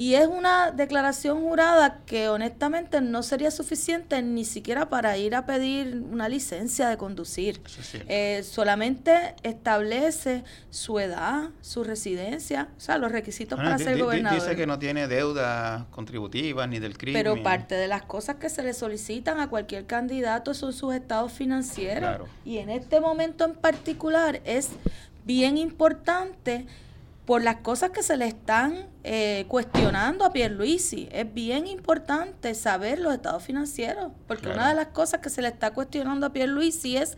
Y 0.00 0.14
es 0.14 0.26
una 0.26 0.70
declaración 0.70 1.42
jurada 1.42 1.98
que 2.06 2.30
honestamente 2.30 3.02
no 3.02 3.22
sería 3.22 3.50
suficiente 3.50 4.22
ni 4.22 4.46
siquiera 4.46 4.88
para 4.88 5.18
ir 5.18 5.34
a 5.34 5.44
pedir 5.44 6.02
una 6.10 6.26
licencia 6.26 6.88
de 6.88 6.96
conducir. 6.96 7.60
Eh, 8.08 8.42
solamente 8.42 9.34
establece 9.42 10.42
su 10.70 10.98
edad, 10.98 11.50
su 11.60 11.84
residencia, 11.84 12.68
o 12.78 12.80
sea, 12.80 12.96
los 12.96 13.12
requisitos 13.12 13.58
para 13.58 13.76
ser 13.76 13.98
gobernador. 13.98 14.40
Dice 14.40 14.56
que 14.56 14.66
no 14.66 14.78
tiene 14.78 15.06
deuda 15.06 15.86
contributiva 15.90 16.66
ni 16.66 16.78
del 16.78 16.96
crimen. 16.96 17.22
Pero 17.22 17.42
parte 17.42 17.74
de 17.74 17.86
las 17.86 18.00
cosas 18.00 18.36
que 18.36 18.48
se 18.48 18.62
le 18.62 18.72
solicitan 18.72 19.38
a 19.38 19.50
cualquier 19.50 19.84
candidato 19.84 20.54
son 20.54 20.72
sus 20.72 20.94
estados 20.94 21.30
financieros. 21.30 22.26
Y 22.46 22.56
en 22.56 22.70
este 22.70 23.00
momento 23.00 23.44
en 23.44 23.52
particular 23.52 24.40
es 24.46 24.70
bien 25.26 25.58
importante 25.58 26.66
por 27.26 27.42
las 27.42 27.56
cosas 27.56 27.90
que 27.90 28.02
se 28.02 28.16
le 28.16 28.26
están 28.26 28.86
eh, 29.04 29.44
cuestionando 29.48 30.24
a 30.24 30.32
Pierluisi. 30.32 31.08
Es 31.12 31.32
bien 31.32 31.66
importante 31.66 32.54
saber 32.54 32.98
los 32.98 33.14
estados 33.14 33.42
financieros, 33.42 34.12
porque 34.26 34.48
una 34.48 34.68
de 34.68 34.74
las 34.74 34.88
cosas 34.88 35.20
que 35.20 35.30
se 35.30 35.42
le 35.42 35.48
está 35.48 35.70
cuestionando 35.72 36.26
a 36.26 36.32
Pierluisi 36.32 36.96
es 36.96 37.16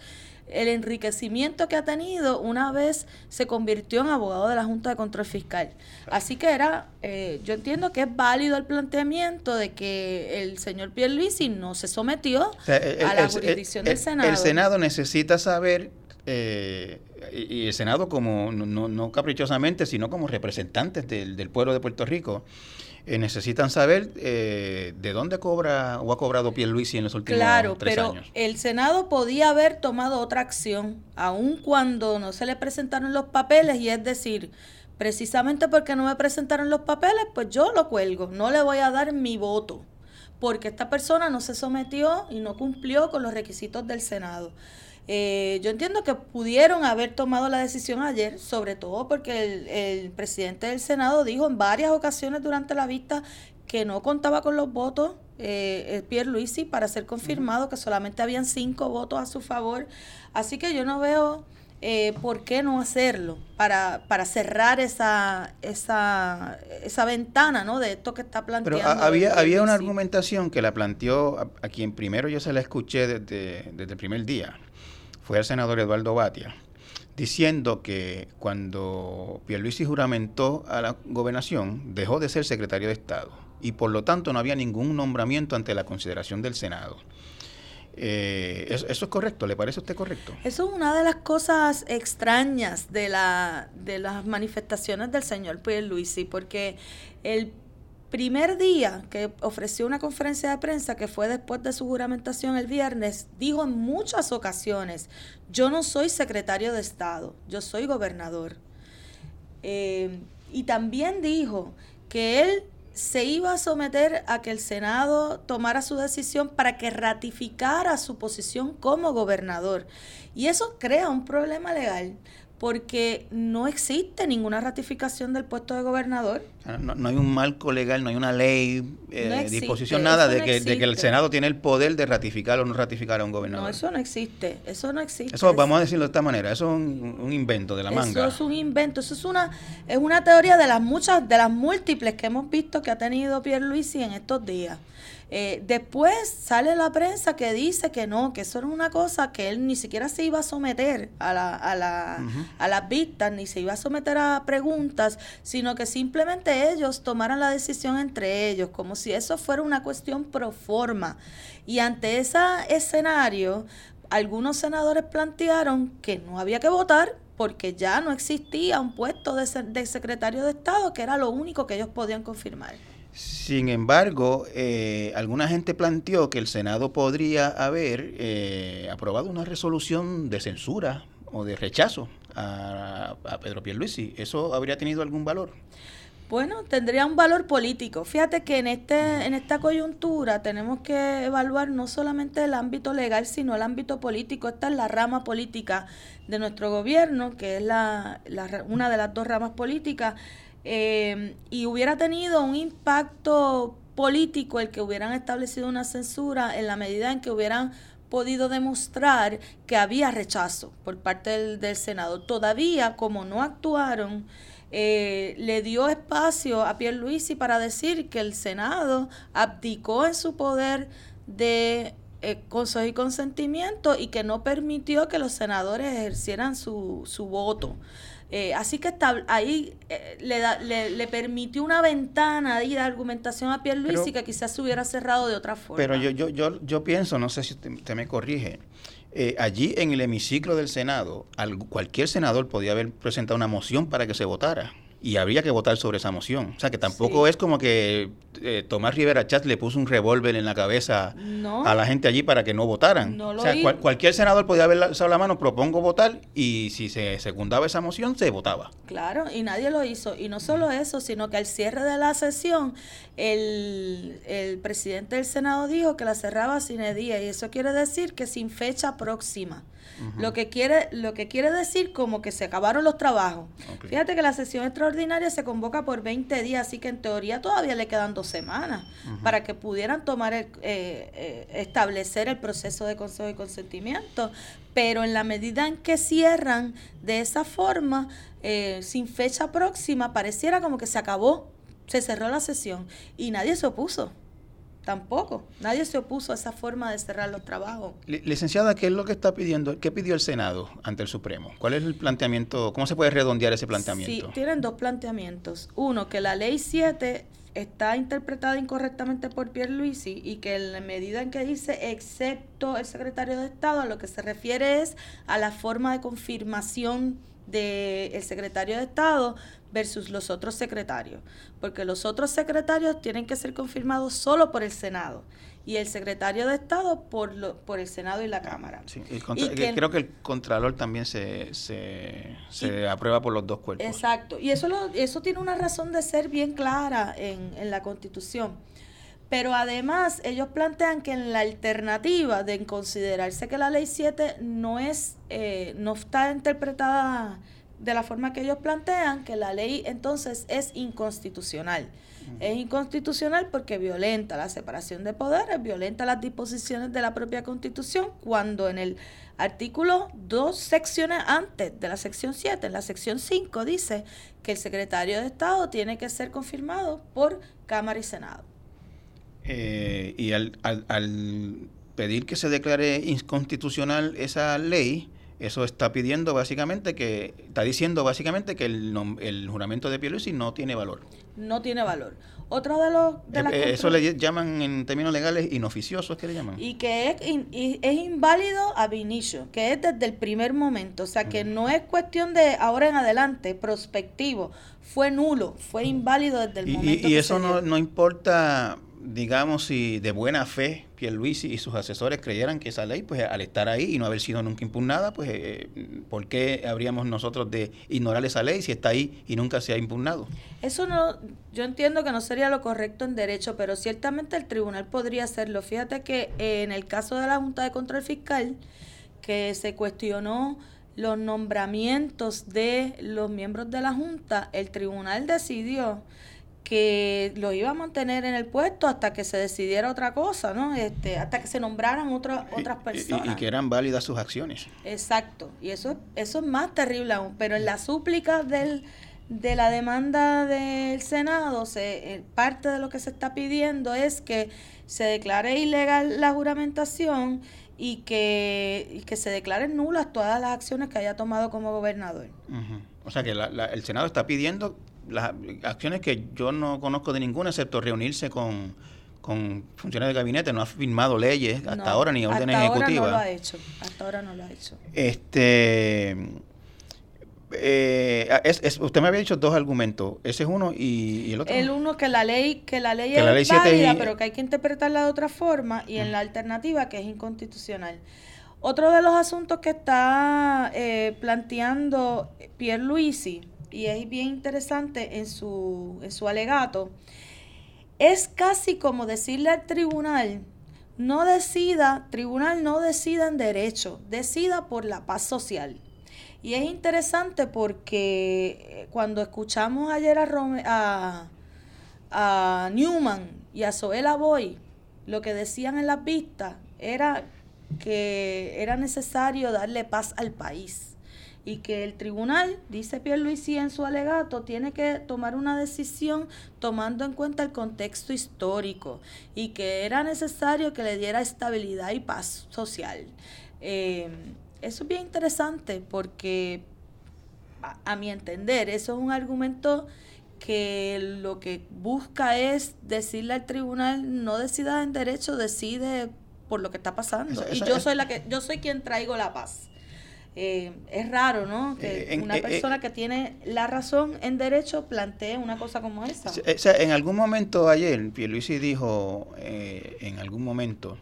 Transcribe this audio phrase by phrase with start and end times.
[0.48, 4.96] el enriquecimiento que ha tenido una vez se convirtió en abogado de la Junta de
[4.96, 5.70] Control Fiscal.
[6.10, 10.90] Así que era, eh, yo entiendo que es válido el planteamiento de que el señor
[10.90, 14.28] Pierluisi no se sometió a la jurisdicción del Senado.
[14.28, 15.90] El Senado necesita saber
[16.26, 17.00] eh,
[17.32, 22.04] y el Senado como, no, no caprichosamente, sino como representantes del, del pueblo de Puerto
[22.04, 22.44] Rico,
[23.04, 27.74] eh, necesitan saber eh, de dónde cobra o ha cobrado Pierluisi en los últimos claro,
[27.76, 33.12] tres pero El Senado podía haber tomado otra acción, aun cuando no se le presentaron
[33.12, 34.52] los papeles, y es decir,
[34.98, 38.92] precisamente porque no me presentaron los papeles, pues yo lo cuelgo, no le voy a
[38.92, 39.84] dar mi voto,
[40.38, 44.52] porque esta persona no se sometió y no cumplió con los requisitos del Senado.
[45.08, 50.68] Eh, yo entiendo que pudieron haber tomado la decisión ayer, sobre todo porque el, presidente
[50.68, 53.22] del Senado dijo en varias ocasiones durante la vista
[53.66, 58.44] que no contaba con los votos eh, Pierre Luisi para ser confirmado, que solamente habían
[58.44, 59.88] cinco votos a su favor.
[60.34, 61.44] Así que yo no veo
[61.84, 67.80] eh, por qué no hacerlo para, para cerrar esa, esa, esa ventana ¿no?
[67.80, 68.88] de esto que está planteando.
[68.88, 73.08] Pero había, había una argumentación que la planteó a, quien primero yo se la escuché
[73.08, 74.56] desde, desde el primer día
[75.22, 76.54] fue el senador Eduardo Batia,
[77.16, 83.72] diciendo que cuando Pierluisi juramentó a la gobernación, dejó de ser secretario de Estado y
[83.72, 86.98] por lo tanto no había ningún nombramiento ante la consideración del Senado.
[87.94, 89.46] Eh, eso, es correcto?
[89.46, 90.34] ¿Le parece a usted correcto?
[90.44, 96.76] Eso es una de las cosas extrañas de las manifestaciones del señor Pierluisi, porque
[97.22, 97.52] el
[98.12, 102.66] primer día que ofreció una conferencia de prensa, que fue después de su juramentación el
[102.66, 105.08] viernes, dijo en muchas ocasiones,
[105.50, 108.56] yo no soy secretario de Estado, yo soy gobernador.
[109.62, 110.20] Eh,
[110.52, 111.72] y también dijo
[112.10, 116.90] que él se iba a someter a que el Senado tomara su decisión para que
[116.90, 119.86] ratificara su posición como gobernador.
[120.34, 122.18] Y eso crea un problema legal,
[122.62, 126.44] porque no existe ninguna ratificación del puesto de gobernador.
[126.78, 130.78] No, hay un marco legal, no hay una ley, eh, disposición, nada de que, de
[130.78, 133.64] que, el Senado tiene el poder de ratificar o no ratificar a un gobernador.
[133.64, 135.34] No, eso no existe, eso no existe.
[135.34, 138.20] Eso vamos a decirlo de esta manera, eso es un, invento de la manga.
[138.20, 139.50] Eso es un invento, eso es una,
[139.88, 143.42] es una teoría de las muchas, de las múltiples que hemos visto que ha tenido
[143.42, 144.78] Pierre Luisi en estos días.
[145.34, 149.48] Eh, después sale la prensa que dice que no, que eso era una cosa que
[149.48, 152.18] él ni siquiera se iba a someter a, la, a, la,
[152.58, 157.40] a las vistas, ni se iba a someter a preguntas, sino que simplemente ellos tomaran
[157.40, 161.16] la decisión entre ellos, como si eso fuera una cuestión pro forma.
[161.64, 163.64] Y ante ese escenario,
[164.10, 169.46] algunos senadores plantearon que no había que votar porque ya no existía un puesto de,
[169.46, 172.74] de secretario de Estado, que era lo único que ellos podían confirmar.
[173.12, 180.30] Sin embargo, eh, alguna gente planteó que el Senado podría haber eh, aprobado una resolución
[180.30, 184.14] de censura o de rechazo a, a Pedro Pierluisi.
[184.16, 185.50] ¿Eso habría tenido algún valor?
[186.30, 188.06] Bueno, tendría un valor político.
[188.06, 193.26] Fíjate que en este en esta coyuntura tenemos que evaluar no solamente el ámbito legal,
[193.26, 194.48] sino el ámbito político.
[194.48, 195.88] Esta es la rama política
[196.28, 200.14] de nuestro gobierno, que es la, la una de las dos ramas políticas
[200.64, 206.76] eh, y hubiera tenido un impacto político el que hubieran establecido una censura en la
[206.76, 207.72] medida en que hubieran
[208.08, 212.20] podido demostrar que había rechazo por parte del, Senado.
[212.20, 214.26] Todavía, como no actuaron,
[214.70, 220.90] eh, le dio espacio a Pierluisi para decir que el Senado abdicó en su poder
[221.26, 227.26] de eh, consejo y consentimiento y que no permitió que los senadores ejercieran su, su
[227.26, 227.76] voto.
[228.34, 233.52] Eh, así que está, ahí eh, le, da, le, permitió una ventana ahí de argumentación
[233.52, 235.76] a Pierre Luis y que quizás se hubiera cerrado de otra forma.
[235.76, 238.58] Pero yo, yo, yo, yo pienso, no sé si usted, me corrige,
[239.12, 241.26] eh, allí en el hemiciclo del Senado,
[241.68, 244.72] cualquier senador podía haber presentado una moción para que se votara
[245.02, 246.54] y habría que votar sobre esa moción.
[246.56, 250.36] O sea, que tampoco es como que eh, Tomás Rivera Chat le puso un revólver
[250.36, 251.16] en la cabeza
[251.64, 253.20] a la gente allí para que no votaran.
[253.20, 257.66] o sea, cualquier senador podía haber alzado la mano, propongo votar, y si se secundaba
[257.66, 258.70] esa moción, se votaba.
[258.86, 260.14] Claro, y nadie lo hizo.
[260.14, 262.74] Y no solo eso, sino que al cierre de la sesión,
[263.16, 268.14] el, el presidente del Senado dijo que la cerraba sin día, y eso quiere decir
[268.14, 269.64] que sin fecha próxima.
[270.18, 273.46] Lo que quiere lo que quiere decir como que se acabaron los trabajos.
[273.88, 277.74] Fíjate que la sesión extraordinaria se convoca por 20 días, así que en teoría todavía
[277.74, 278.84] le quedan dos semanas
[279.22, 284.30] para que pudieran tomar el, eh, eh, establecer el proceso de consejo y consentimiento.
[284.74, 288.08] Pero en la medida en que cierran de esa forma,
[288.42, 291.50] eh, sin fecha próxima, pareciera como que se acabó,
[291.86, 294.12] se cerró la sesión y nadie se opuso.
[294.84, 295.44] Tampoco.
[295.60, 297.92] Nadie se opuso a esa forma de cerrar los trabajos.
[298.06, 299.78] Licenciada, ¿qué es lo que está pidiendo?
[299.78, 301.52] ¿Qué pidió el Senado ante el Supremo?
[301.58, 302.72] ¿Cuál es el planteamiento?
[302.72, 304.26] ¿Cómo se puede redondear ese planteamiento?
[304.26, 305.68] Sí, tienen dos planteamientos.
[305.76, 310.80] Uno, que la ley 7 está interpretada incorrectamente por Pierre Luisi y que en la
[310.80, 314.96] medida en que dice excepto el secretario de Estado, a lo que se refiere es
[315.26, 319.36] a la forma de confirmación del secretario de Estado
[319.72, 321.20] versus los otros secretarios,
[321.60, 325.24] porque los otros secretarios tienen que ser confirmados solo por el Senado
[325.64, 328.82] y el secretario de Estado por, lo, por el Senado y la Cámara.
[329.36, 333.86] y creo que el Contralor también se, se, se aprueba por los dos cuerpos.
[333.86, 337.82] Exacto, y eso, lo, eso tiene una razón de ser bien clara en, en la
[337.82, 338.56] Constitución.
[339.32, 344.78] Pero además ellos plantean que en la alternativa de considerarse que la ley 7 no
[344.78, 347.38] es, eh, no está interpretada
[347.82, 351.88] de la forma que ellos plantean, que la ley entonces es inconstitucional.
[352.38, 358.10] Es inconstitucional porque violenta la separación de poderes, violenta las disposiciones de la propia constitución,
[358.20, 358.96] cuando en el
[359.36, 364.04] artículo dos secciones antes de la sección 7, en la sección 5, dice
[364.44, 368.44] que el secretario de Estado tiene que ser confirmado por Cámara y Senado.
[369.44, 375.08] Eh, y al, al pedir que se declare inconstitucional esa ley,
[375.42, 380.54] eso está pidiendo básicamente que, está diciendo básicamente que el, el juramento de Pierluisi no
[380.54, 381.00] tiene valor.
[381.36, 382.14] No tiene valor.
[382.48, 383.14] Otro de los...
[383.28, 386.56] De eh, eh, eso le llaman en términos legales inoficiosos, ¿qué le llaman?
[386.58, 387.16] Y que es,
[387.50, 391.04] es inválido a inicio, que es desde el primer momento.
[391.04, 394.52] O sea, que no es cuestión de ahora en adelante, prospectivo.
[394.82, 397.08] Fue nulo, fue inválido desde el momento.
[397.08, 402.20] Y, y eso no, no importa digamos, si de buena fe Pierluisi y sus asesores
[402.20, 405.28] creyeran que esa ley, pues al estar ahí y no haber sido nunca impugnada, pues
[405.32, 405.68] eh,
[406.08, 409.78] ¿por qué habríamos nosotros de ignorar esa ley si está ahí y nunca se ha
[409.78, 410.28] impugnado?
[410.62, 411.18] Eso no,
[411.52, 415.62] yo entiendo que no sería lo correcto en derecho, pero ciertamente el tribunal podría hacerlo.
[415.62, 418.56] Fíjate que en el caso de la Junta de Control Fiscal,
[419.20, 420.58] que se cuestionó
[420.94, 426.02] los nombramientos de los miembros de la Junta, el tribunal decidió
[426.64, 430.74] que lo iba a mantener en el puesto hasta que se decidiera otra cosa, ¿no?
[430.74, 433.26] Este, hasta que se nombraran otras otras personas.
[433.26, 434.68] Y, que eran válidas sus acciones.
[434.84, 438.84] Exacto, y eso, eso es más terrible aún, pero en la súplica del,
[439.28, 444.20] de la demanda del Senado, se, eh, parte de lo que se está pidiendo es
[444.20, 444.50] que
[444.86, 447.42] se declare ilegal la juramentación
[447.76, 452.28] y que, y que se declaren nulas todas las acciones que haya tomado como gobernador.
[453.04, 454.76] O sea que el Senado está pidiendo
[455.08, 458.74] las acciones que yo no conozco de ninguna, excepto reunirse con,
[459.20, 462.86] con funcionarios de gabinete, no ha firmado leyes hasta ahora ni órdenes ejecutivas.
[462.90, 463.58] Hasta ahora no lo ha hecho.
[463.80, 464.76] Hasta ahora no lo ha hecho.
[464.92, 466.16] Este.
[467.54, 471.54] Eh, es, usted me había dicho dos argumentos, ese es uno y, el otro.
[471.54, 475.04] El uno que la ley que la ley es válida, pero que hay que interpretarla
[475.04, 477.98] de otra forma y en la alternativa que es inconstitucional.
[478.60, 485.26] Otro de los asuntos que está eh, planteando Pierre Luisi y es bien interesante en
[485.26, 486.90] su, en su alegato,
[487.98, 490.42] es casi como decirle al tribunal,
[490.98, 495.80] no decida, tribunal no decida en derecho, decida por la paz social.
[496.42, 501.28] Y es interesante porque cuando escuchamos ayer a,
[502.10, 504.58] a, Newman y a Zoela Boy,
[505.06, 507.24] lo que decían en las vistas era
[507.78, 510.91] que era necesario darle paz al país
[511.44, 516.28] y que el tribunal, dice Pierluisi en su alegato, tiene que tomar una decisión
[516.60, 519.00] tomando en cuenta el contexto histórico
[519.34, 523.06] y que era necesario que le diera estabilidad y paz social.
[523.60, 524.08] Eh,
[524.60, 526.62] eso es bien interesante porque,
[527.84, 529.88] a, mi entender, eso es un argumento
[530.38, 536.10] que lo que busca es decirle al tribunal no decida en derecho, decide
[536.48, 537.44] por lo que está pasando.
[537.52, 539.71] y yo soy la que, yo soy quien traigo la paz.
[540.34, 541.76] Eh, es raro, ¿no?
[541.78, 546.04] Que eh, una eh, persona que tiene la razón en derecho plantee una cosa como
[546.04, 546.30] esa.
[546.30, 550.96] O sea, en algún momento ayer, Pierluisi dijo, en algún momento,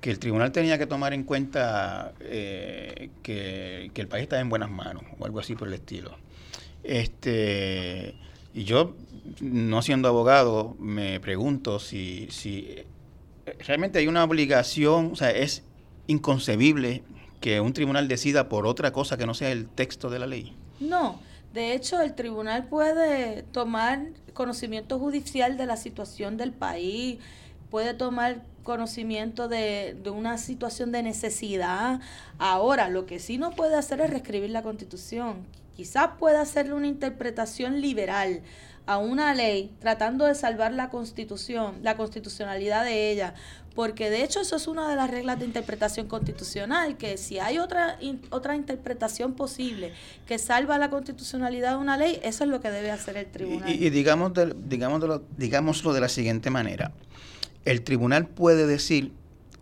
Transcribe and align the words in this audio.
que 0.00 0.10
el 0.10 0.18
tribunal 0.18 0.50
tenía 0.50 0.76
que 0.76 0.86
tomar 0.86 1.12
en 1.12 1.22
cuenta 1.22 2.14
que, 2.18 3.10
que, 3.22 4.00
el 4.00 4.08
país 4.08 4.24
está 4.24 4.40
en 4.40 4.48
buenas 4.48 4.70
manos, 4.70 5.04
o 5.18 5.24
algo 5.24 5.38
así 5.38 5.54
por 5.54 5.68
el 5.68 5.74
estilo. 5.74 6.16
Este, 6.82 8.16
y 8.54 8.64
yo, 8.64 8.96
no 9.40 9.82
siendo 9.82 10.08
abogado, 10.08 10.74
me 10.80 11.20
pregunto 11.20 11.78
si, 11.78 12.26
si 12.30 12.74
realmente 13.66 14.00
hay 14.00 14.08
una 14.08 14.24
obligación, 14.24 15.10
o 15.12 15.16
sea, 15.16 15.30
es 15.30 15.62
inconcebible 16.08 17.02
que 17.40 17.60
un 17.60 17.72
tribunal 17.72 18.08
decida 18.08 18.48
por 18.48 18.66
otra 18.66 18.92
cosa 18.92 19.16
que 19.16 19.26
no 19.26 19.34
sea 19.34 19.50
el 19.50 19.68
texto 19.68 20.10
de 20.10 20.18
la 20.18 20.26
ley. 20.26 20.56
No, 20.80 21.20
de 21.54 21.74
hecho 21.74 22.00
el 22.00 22.14
tribunal 22.14 22.66
puede 22.66 23.42
tomar 23.44 24.00
conocimiento 24.34 24.98
judicial 24.98 25.56
de 25.56 25.66
la 25.66 25.76
situación 25.76 26.36
del 26.36 26.52
país, 26.52 27.18
puede 27.70 27.94
tomar 27.94 28.42
conocimiento 28.62 29.48
de, 29.48 29.96
de, 30.02 30.10
una 30.10 30.38
situación 30.38 30.92
de 30.92 31.02
necesidad. 31.02 32.00
Ahora, 32.38 32.88
lo 32.88 33.06
que 33.06 33.18
sí 33.18 33.38
no 33.38 33.52
puede 33.52 33.76
hacer 33.76 34.00
es 34.00 34.10
reescribir 34.10 34.50
la 34.50 34.62
constitución. 34.62 35.46
Quizás 35.74 36.10
pueda 36.18 36.42
hacerle 36.42 36.74
una 36.74 36.86
interpretación 36.86 37.80
liberal 37.80 38.42
a 38.88 38.96
una 38.96 39.34
ley 39.34 39.70
tratando 39.80 40.24
de 40.24 40.34
salvar 40.34 40.72
la 40.72 40.88
constitución, 40.88 41.76
la 41.82 41.96
constitucionalidad 41.96 42.84
de 42.84 43.12
ella, 43.12 43.34
porque 43.78 44.10
de 44.10 44.24
hecho 44.24 44.40
eso 44.40 44.56
es 44.56 44.66
una 44.66 44.90
de 44.90 44.96
las 44.96 45.08
reglas 45.08 45.38
de 45.38 45.44
interpretación 45.44 46.08
constitucional, 46.08 46.96
que 46.96 47.16
si 47.16 47.38
hay 47.38 47.60
otra, 47.60 47.96
otra 48.30 48.56
interpretación 48.56 49.34
posible 49.34 49.92
que 50.26 50.36
salva 50.38 50.78
la 50.78 50.90
constitucionalidad 50.90 51.74
de 51.74 51.76
una 51.76 51.96
ley, 51.96 52.18
eso 52.24 52.42
es 52.42 52.50
lo 52.50 52.60
que 52.60 52.72
debe 52.72 52.90
hacer 52.90 53.16
el 53.16 53.26
tribunal. 53.26 53.70
Y, 53.70 53.88
digamos 53.90 54.34
de, 54.34 54.52
digamos 54.66 55.20
digámoslo 55.36 55.92
de 55.92 56.00
la 56.00 56.08
siguiente 56.08 56.50
manera, 56.50 56.90
el 57.64 57.82
tribunal 57.82 58.26
puede 58.26 58.66
decir, 58.66 59.12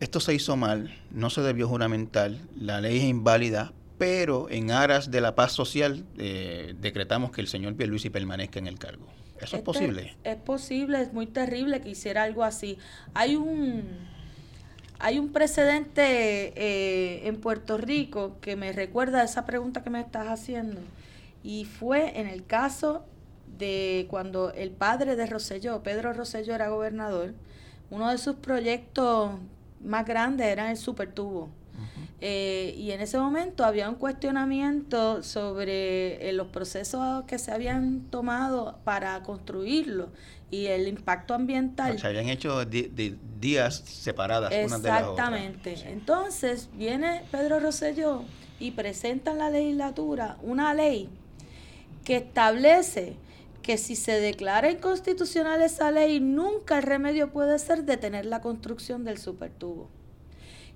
esto 0.00 0.18
se 0.18 0.32
hizo 0.32 0.56
mal, 0.56 0.98
no 1.10 1.28
se 1.28 1.42
debió 1.42 1.68
juramentar, 1.68 2.32
la 2.58 2.80
ley 2.80 2.96
es 2.96 3.04
inválida, 3.04 3.74
pero 3.98 4.48
en 4.48 4.70
aras 4.70 5.10
de 5.10 5.20
la 5.20 5.34
paz 5.34 5.52
social 5.52 6.06
eh, 6.16 6.74
decretamos 6.80 7.32
que 7.32 7.42
el 7.42 7.48
señor 7.48 7.76
Pierluisi 7.76 8.08
permanezca 8.08 8.60
en 8.60 8.66
el 8.66 8.78
cargo. 8.78 9.04
¿Eso 9.36 9.44
es 9.44 9.52
este, 9.54 9.62
posible? 9.62 10.16
Es 10.24 10.36
posible, 10.36 11.00
es 11.00 11.12
muy 11.12 11.26
terrible 11.26 11.80
que 11.80 11.90
hiciera 11.90 12.22
algo 12.22 12.44
así. 12.44 12.78
Hay 13.14 13.36
un, 13.36 13.84
hay 14.98 15.18
un 15.18 15.32
precedente 15.32 16.52
eh, 16.56 17.28
en 17.28 17.40
Puerto 17.40 17.76
Rico 17.78 18.36
que 18.40 18.56
me 18.56 18.72
recuerda 18.72 19.20
a 19.20 19.24
esa 19.24 19.44
pregunta 19.44 19.82
que 19.82 19.90
me 19.90 20.00
estás 20.00 20.28
haciendo. 20.28 20.80
Y 21.42 21.64
fue 21.64 22.18
en 22.18 22.26
el 22.26 22.44
caso 22.44 23.04
de 23.58 24.06
cuando 24.10 24.52
el 24.52 24.70
padre 24.70 25.16
de 25.16 25.26
Rosselló, 25.26 25.82
Pedro 25.82 26.12
Rosselló, 26.12 26.54
era 26.54 26.68
gobernador, 26.68 27.34
uno 27.90 28.10
de 28.10 28.18
sus 28.18 28.36
proyectos 28.36 29.32
más 29.84 30.06
grandes 30.06 30.46
era 30.46 30.70
el 30.70 30.76
supertubo 30.76 31.48
eh, 32.20 32.74
y 32.76 32.92
en 32.92 33.00
ese 33.00 33.18
momento 33.18 33.64
había 33.64 33.88
un 33.88 33.96
cuestionamiento 33.96 35.22
sobre 35.22 36.28
eh, 36.28 36.32
los 36.32 36.48
procesos 36.48 37.24
que 37.24 37.38
se 37.38 37.52
habían 37.52 38.02
tomado 38.10 38.78
para 38.84 39.22
construirlo 39.22 40.08
y 40.50 40.66
el 40.66 40.88
impacto 40.88 41.34
ambiental. 41.34 41.98
se 41.98 42.06
habían 42.06 42.28
hecho 42.28 42.64
días 42.64 43.82
separadas 43.84 44.52
unas 44.64 44.82
de 44.82 44.88
las 44.88 45.02
otras. 45.02 45.28
Exactamente. 45.28 45.90
Entonces 45.90 46.68
viene 46.74 47.22
Pedro 47.30 47.60
Rosselló 47.60 48.22
y 48.58 48.70
presenta 48.70 49.32
en 49.32 49.38
la 49.38 49.50
legislatura 49.50 50.38
una 50.42 50.72
ley 50.72 51.08
que 52.04 52.16
establece 52.16 53.16
que 53.62 53.78
si 53.78 53.96
se 53.96 54.12
declara 54.20 54.70
inconstitucional 54.70 55.60
esa 55.60 55.90
ley, 55.90 56.20
nunca 56.20 56.78
el 56.78 56.84
remedio 56.84 57.32
puede 57.32 57.58
ser 57.58 57.82
detener 57.82 58.24
la 58.24 58.40
construcción 58.40 59.04
del 59.04 59.18
supertubo. 59.18 59.90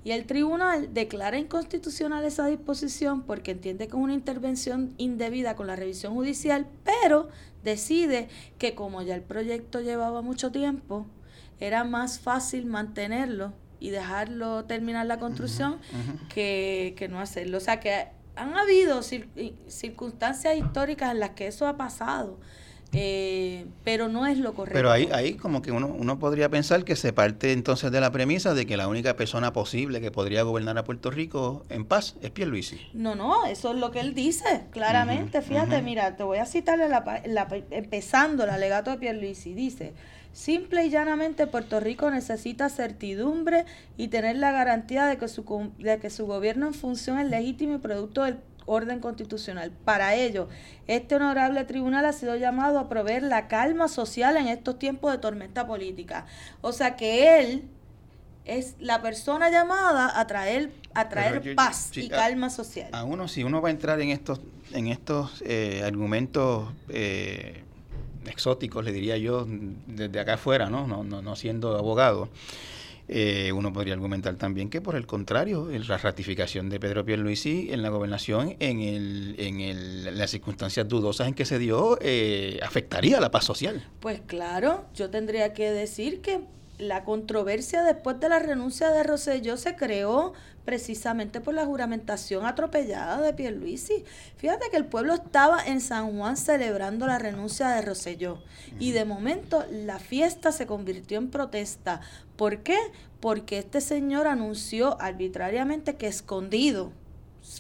Y 0.02 0.12
el 0.12 0.24
tribunal 0.24 0.94
declara 0.94 1.38
inconstitucional 1.38 2.24
esa 2.24 2.46
disposición 2.46 3.22
porque 3.22 3.50
entiende 3.50 3.86
que 3.86 3.96
es 3.96 4.02
una 4.02 4.14
intervención 4.14 4.94
indebida 4.96 5.56
con 5.56 5.66
la 5.66 5.76
revisión 5.76 6.14
judicial, 6.14 6.66
pero 6.84 7.28
decide 7.62 8.28
que 8.58 8.74
como 8.74 9.02
ya 9.02 9.14
el 9.14 9.22
proyecto 9.22 9.80
llevaba 9.80 10.22
mucho 10.22 10.50
tiempo, 10.50 11.06
era 11.58 11.84
más 11.84 12.18
fácil 12.18 12.64
mantenerlo 12.64 13.52
y 13.78 13.90
dejarlo 13.90 14.64
terminar 14.64 15.06
la 15.06 15.18
construcción 15.18 15.78
Que, 16.32 16.94
que, 16.96 17.08
no 17.08 17.20
hacerlo. 17.20 17.58
O 17.58 17.60
sea 17.60 17.80
que 17.80 18.08
han 18.36 18.56
habido 18.56 19.02
circunstancias 19.02 20.56
históricas 20.56 21.12
en 21.12 21.20
las 21.20 21.30
que 21.30 21.46
eso 21.46 21.66
ha 21.66 21.76
pasado. 21.76 22.38
Eh, 22.92 23.66
pero 23.84 24.08
no 24.08 24.26
es 24.26 24.38
lo 24.38 24.52
correcto. 24.54 24.76
Pero 24.76 24.90
ahí, 24.90 25.08
ahí 25.12 25.34
como 25.34 25.62
que 25.62 25.70
uno, 25.70 25.86
uno 25.86 26.18
podría 26.18 26.48
pensar 26.48 26.84
que 26.84 26.96
se 26.96 27.12
parte 27.12 27.52
entonces 27.52 27.92
de 27.92 28.00
la 28.00 28.10
premisa 28.10 28.52
de 28.54 28.66
que 28.66 28.76
la 28.76 28.88
única 28.88 29.14
persona 29.14 29.52
posible 29.52 30.00
que 30.00 30.10
podría 30.10 30.42
gobernar 30.42 30.76
a 30.76 30.84
Puerto 30.84 31.10
Rico 31.10 31.64
en 31.68 31.84
paz 31.84 32.16
es 32.20 32.30
Pierluisi. 32.30 32.80
No, 32.92 33.14
no, 33.14 33.46
eso 33.46 33.72
es 33.72 33.78
lo 33.78 33.90
que 33.92 34.00
él 34.00 34.14
dice, 34.14 34.66
claramente. 34.70 35.40
Fíjate, 35.42 35.82
mira, 35.82 36.16
te 36.16 36.24
voy 36.24 36.38
a 36.38 36.46
citarle 36.46 36.88
la, 36.88 37.22
la, 37.26 37.48
empezando 37.70 38.44
el 38.44 38.50
alegato 38.50 38.90
de 38.90 38.98
Pierluisi. 38.98 39.54
Dice, 39.54 39.92
simple 40.32 40.86
y 40.86 40.90
llanamente 40.90 41.46
Puerto 41.46 41.78
Rico 41.80 42.10
necesita 42.10 42.68
certidumbre 42.68 43.66
y 43.96 44.08
tener 44.08 44.36
la 44.36 44.50
garantía 44.50 45.06
de 45.06 45.16
que 45.16 45.28
su, 45.28 45.72
de 45.78 45.98
que 45.98 46.10
su 46.10 46.26
gobierno 46.26 46.66
en 46.66 46.74
función 46.74 47.18
es 47.18 47.28
legítimo 47.28 47.76
y 47.76 47.78
producto 47.78 48.24
del 48.24 48.38
orden 48.70 49.00
constitucional. 49.00 49.72
Para 49.84 50.14
ello, 50.14 50.48
este 50.86 51.16
honorable 51.16 51.64
tribunal 51.64 52.04
ha 52.04 52.12
sido 52.12 52.36
llamado 52.36 52.78
a 52.78 52.88
proveer 52.88 53.24
la 53.24 53.48
calma 53.48 53.88
social 53.88 54.36
en 54.36 54.46
estos 54.46 54.78
tiempos 54.78 55.10
de 55.10 55.18
tormenta 55.18 55.66
política. 55.66 56.26
O 56.60 56.72
sea 56.72 56.96
que 56.96 57.40
él 57.40 57.64
es 58.44 58.76
la 58.78 59.02
persona 59.02 59.50
llamada 59.50 60.18
a 60.18 60.26
traer, 60.26 60.72
a 60.94 61.08
traer 61.08 61.54
paz 61.56 61.90
y 61.96 62.08
calma 62.08 62.48
social. 62.48 62.88
A 62.92 63.04
uno, 63.04 63.26
si 63.26 63.42
uno 63.42 63.60
va 63.60 63.68
a 63.68 63.72
entrar 63.72 64.00
en 64.00 64.10
estos, 64.10 64.40
en 64.72 64.86
estos 64.86 65.42
eh, 65.44 65.82
argumentos 65.84 66.72
eh, 66.88 67.64
exóticos, 68.26 68.84
le 68.84 68.92
diría 68.92 69.16
yo, 69.16 69.46
desde 69.86 70.20
acá 70.20 70.34
afuera, 70.34 70.70
¿no? 70.70 70.86
No, 70.86 71.02
no, 71.02 71.22
no 71.22 71.34
siendo 71.34 71.76
abogado. 71.76 72.28
Eh, 73.12 73.50
uno 73.50 73.72
podría 73.72 73.94
argumentar 73.94 74.36
también 74.36 74.70
que 74.70 74.80
por 74.80 74.94
el 74.94 75.04
contrario, 75.04 75.68
la 75.68 75.98
ratificación 75.98 76.68
de 76.68 76.78
Pedro 76.78 77.04
Pierluisi 77.04 77.72
en 77.72 77.82
la 77.82 77.88
gobernación 77.88 78.54
en, 78.60 78.78
el, 78.78 79.34
en 79.36 79.58
el, 79.58 80.16
las 80.16 80.30
circunstancias 80.30 80.86
dudosas 80.86 81.26
en 81.26 81.34
que 81.34 81.44
se 81.44 81.58
dio 81.58 81.98
eh, 82.00 82.60
afectaría 82.62 83.20
la 83.20 83.32
paz 83.32 83.46
social. 83.46 83.84
Pues 83.98 84.20
claro, 84.24 84.84
yo 84.94 85.10
tendría 85.10 85.52
que 85.54 85.72
decir 85.72 86.20
que 86.20 86.42
la 86.78 87.02
controversia 87.02 87.82
después 87.82 88.20
de 88.20 88.28
la 88.28 88.38
renuncia 88.38 88.90
de 88.90 89.02
Rosselló 89.02 89.56
se 89.56 89.74
creó 89.74 90.32
precisamente 90.70 91.40
por 91.40 91.52
la 91.52 91.66
juramentación 91.66 92.46
atropellada 92.46 93.20
de 93.20 93.34
Pierluisi. 93.34 94.04
Fíjate 94.36 94.70
que 94.70 94.76
el 94.76 94.84
pueblo 94.84 95.14
estaba 95.14 95.60
en 95.66 95.80
San 95.80 96.16
Juan 96.16 96.36
celebrando 96.36 97.08
la 97.08 97.18
renuncia 97.18 97.70
de 97.70 97.82
Rosselló 97.82 98.38
y 98.78 98.92
de 98.92 99.04
momento 99.04 99.64
la 99.68 99.98
fiesta 99.98 100.52
se 100.52 100.66
convirtió 100.66 101.18
en 101.18 101.28
protesta. 101.28 102.02
¿Por 102.36 102.58
qué? 102.62 102.78
Porque 103.18 103.58
este 103.58 103.80
señor 103.80 104.28
anunció 104.28 104.96
arbitrariamente 105.02 105.96
que 105.96 106.06
escondido 106.06 106.92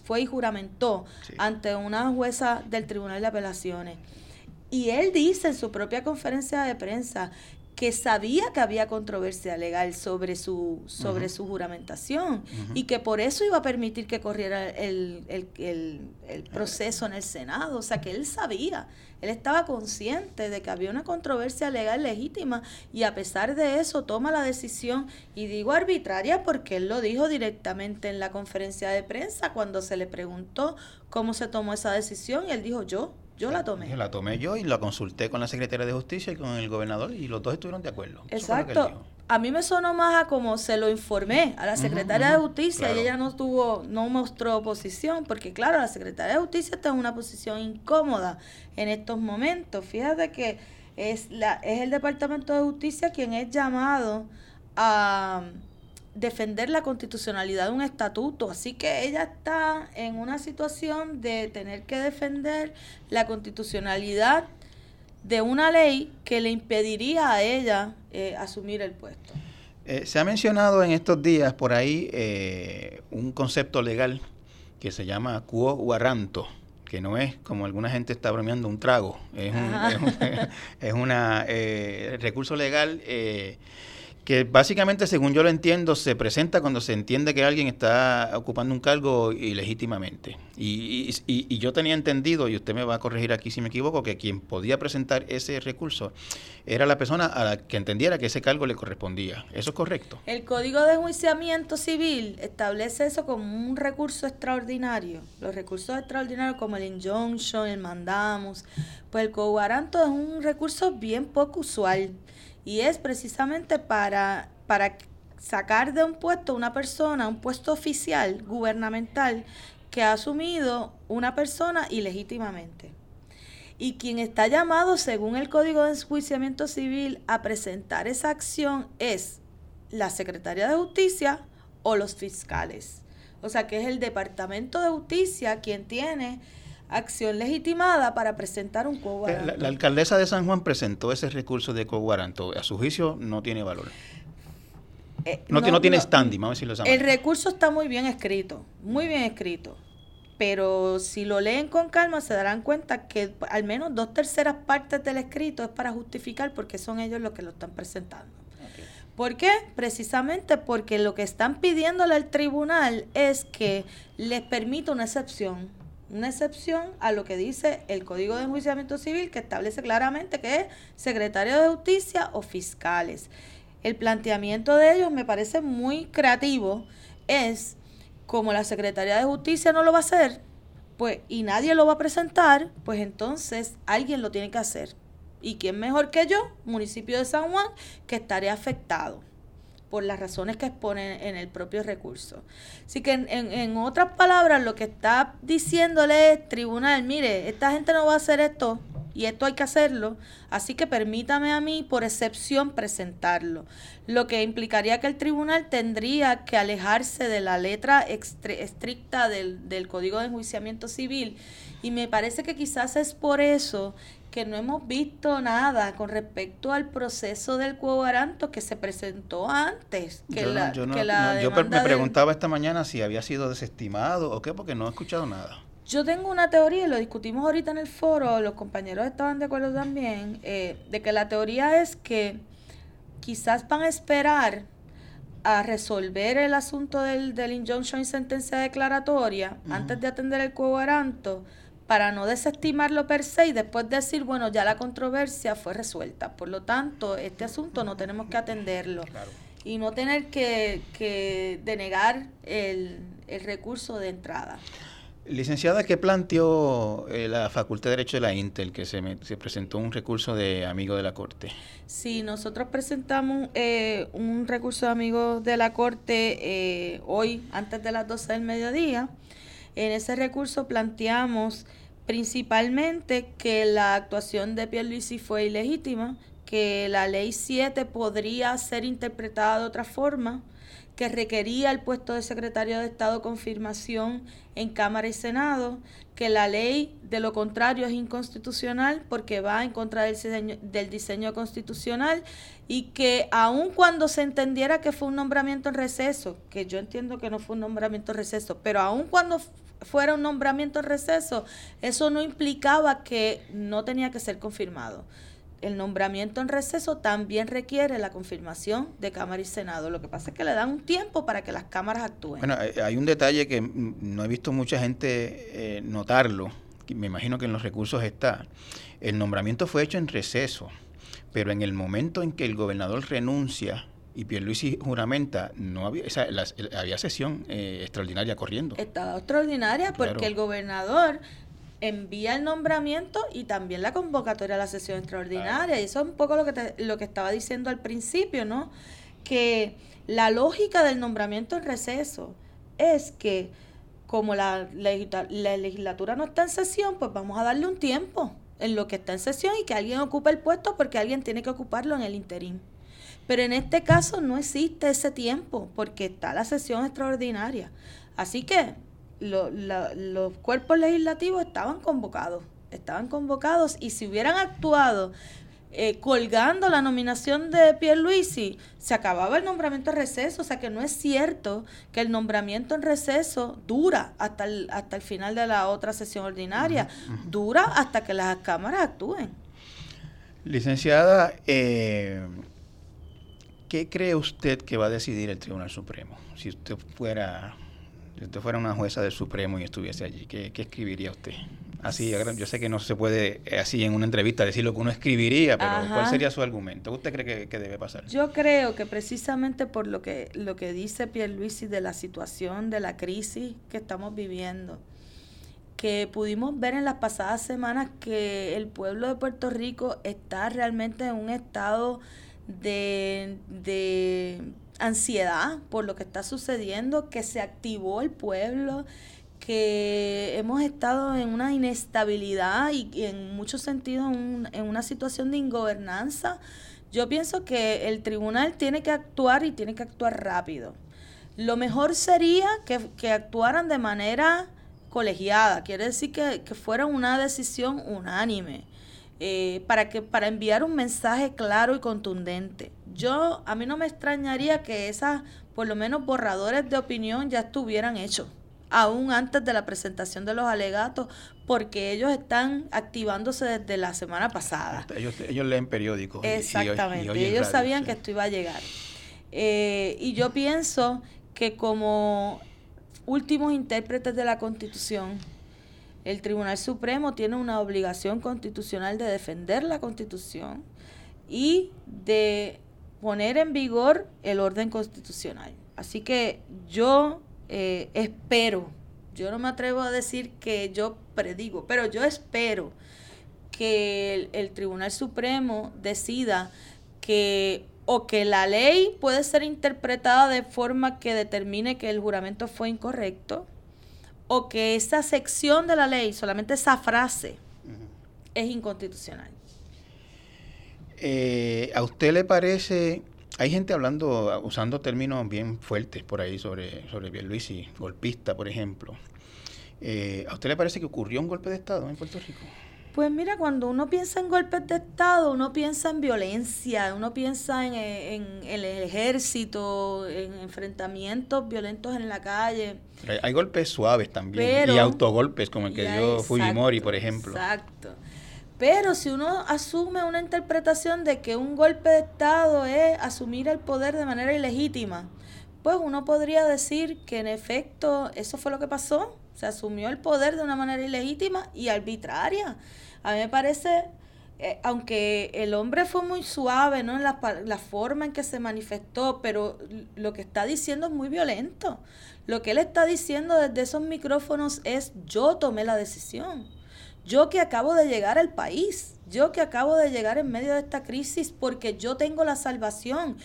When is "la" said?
24.30-24.42, 28.18-28.30, 33.50-33.64, 33.96-34.10, 34.64-34.78, 35.40-35.48, 41.64-41.76, 45.78-45.88, 51.30-51.54, 56.70-56.82, 63.08-63.26, 96.86-96.98, 97.44-97.56, 129.90-130.08, 139.56-139.68, 178.52-178.64, 207.40-207.58, 220.46-220.72, 231.10-231.28, 244.64-244.76, 257.28-257.50, 258.22-258.34, 261.02-261.14, 265.56-265.72, 273.66-273.94, 276.88-277.06, 286.28-286.46, 307.98-308.10, 333.82-333.92, 334.58-334.66, 340.06-340.30, 344.34-344.68, 344.72-345.56, 356.34-356.44, 366.68-366.82, 375.46-375.68, 401.80-401.94, 402.80-402.98, 449.52-449.66, 453.76-453.92, 464.24-464.38, 469.62-469.80, 488.24-488.46, 495.74-495.88, 522.08-522.20, 547.02-547.18, 547.44-547.58, 555.64-555.76, 562.24-562.36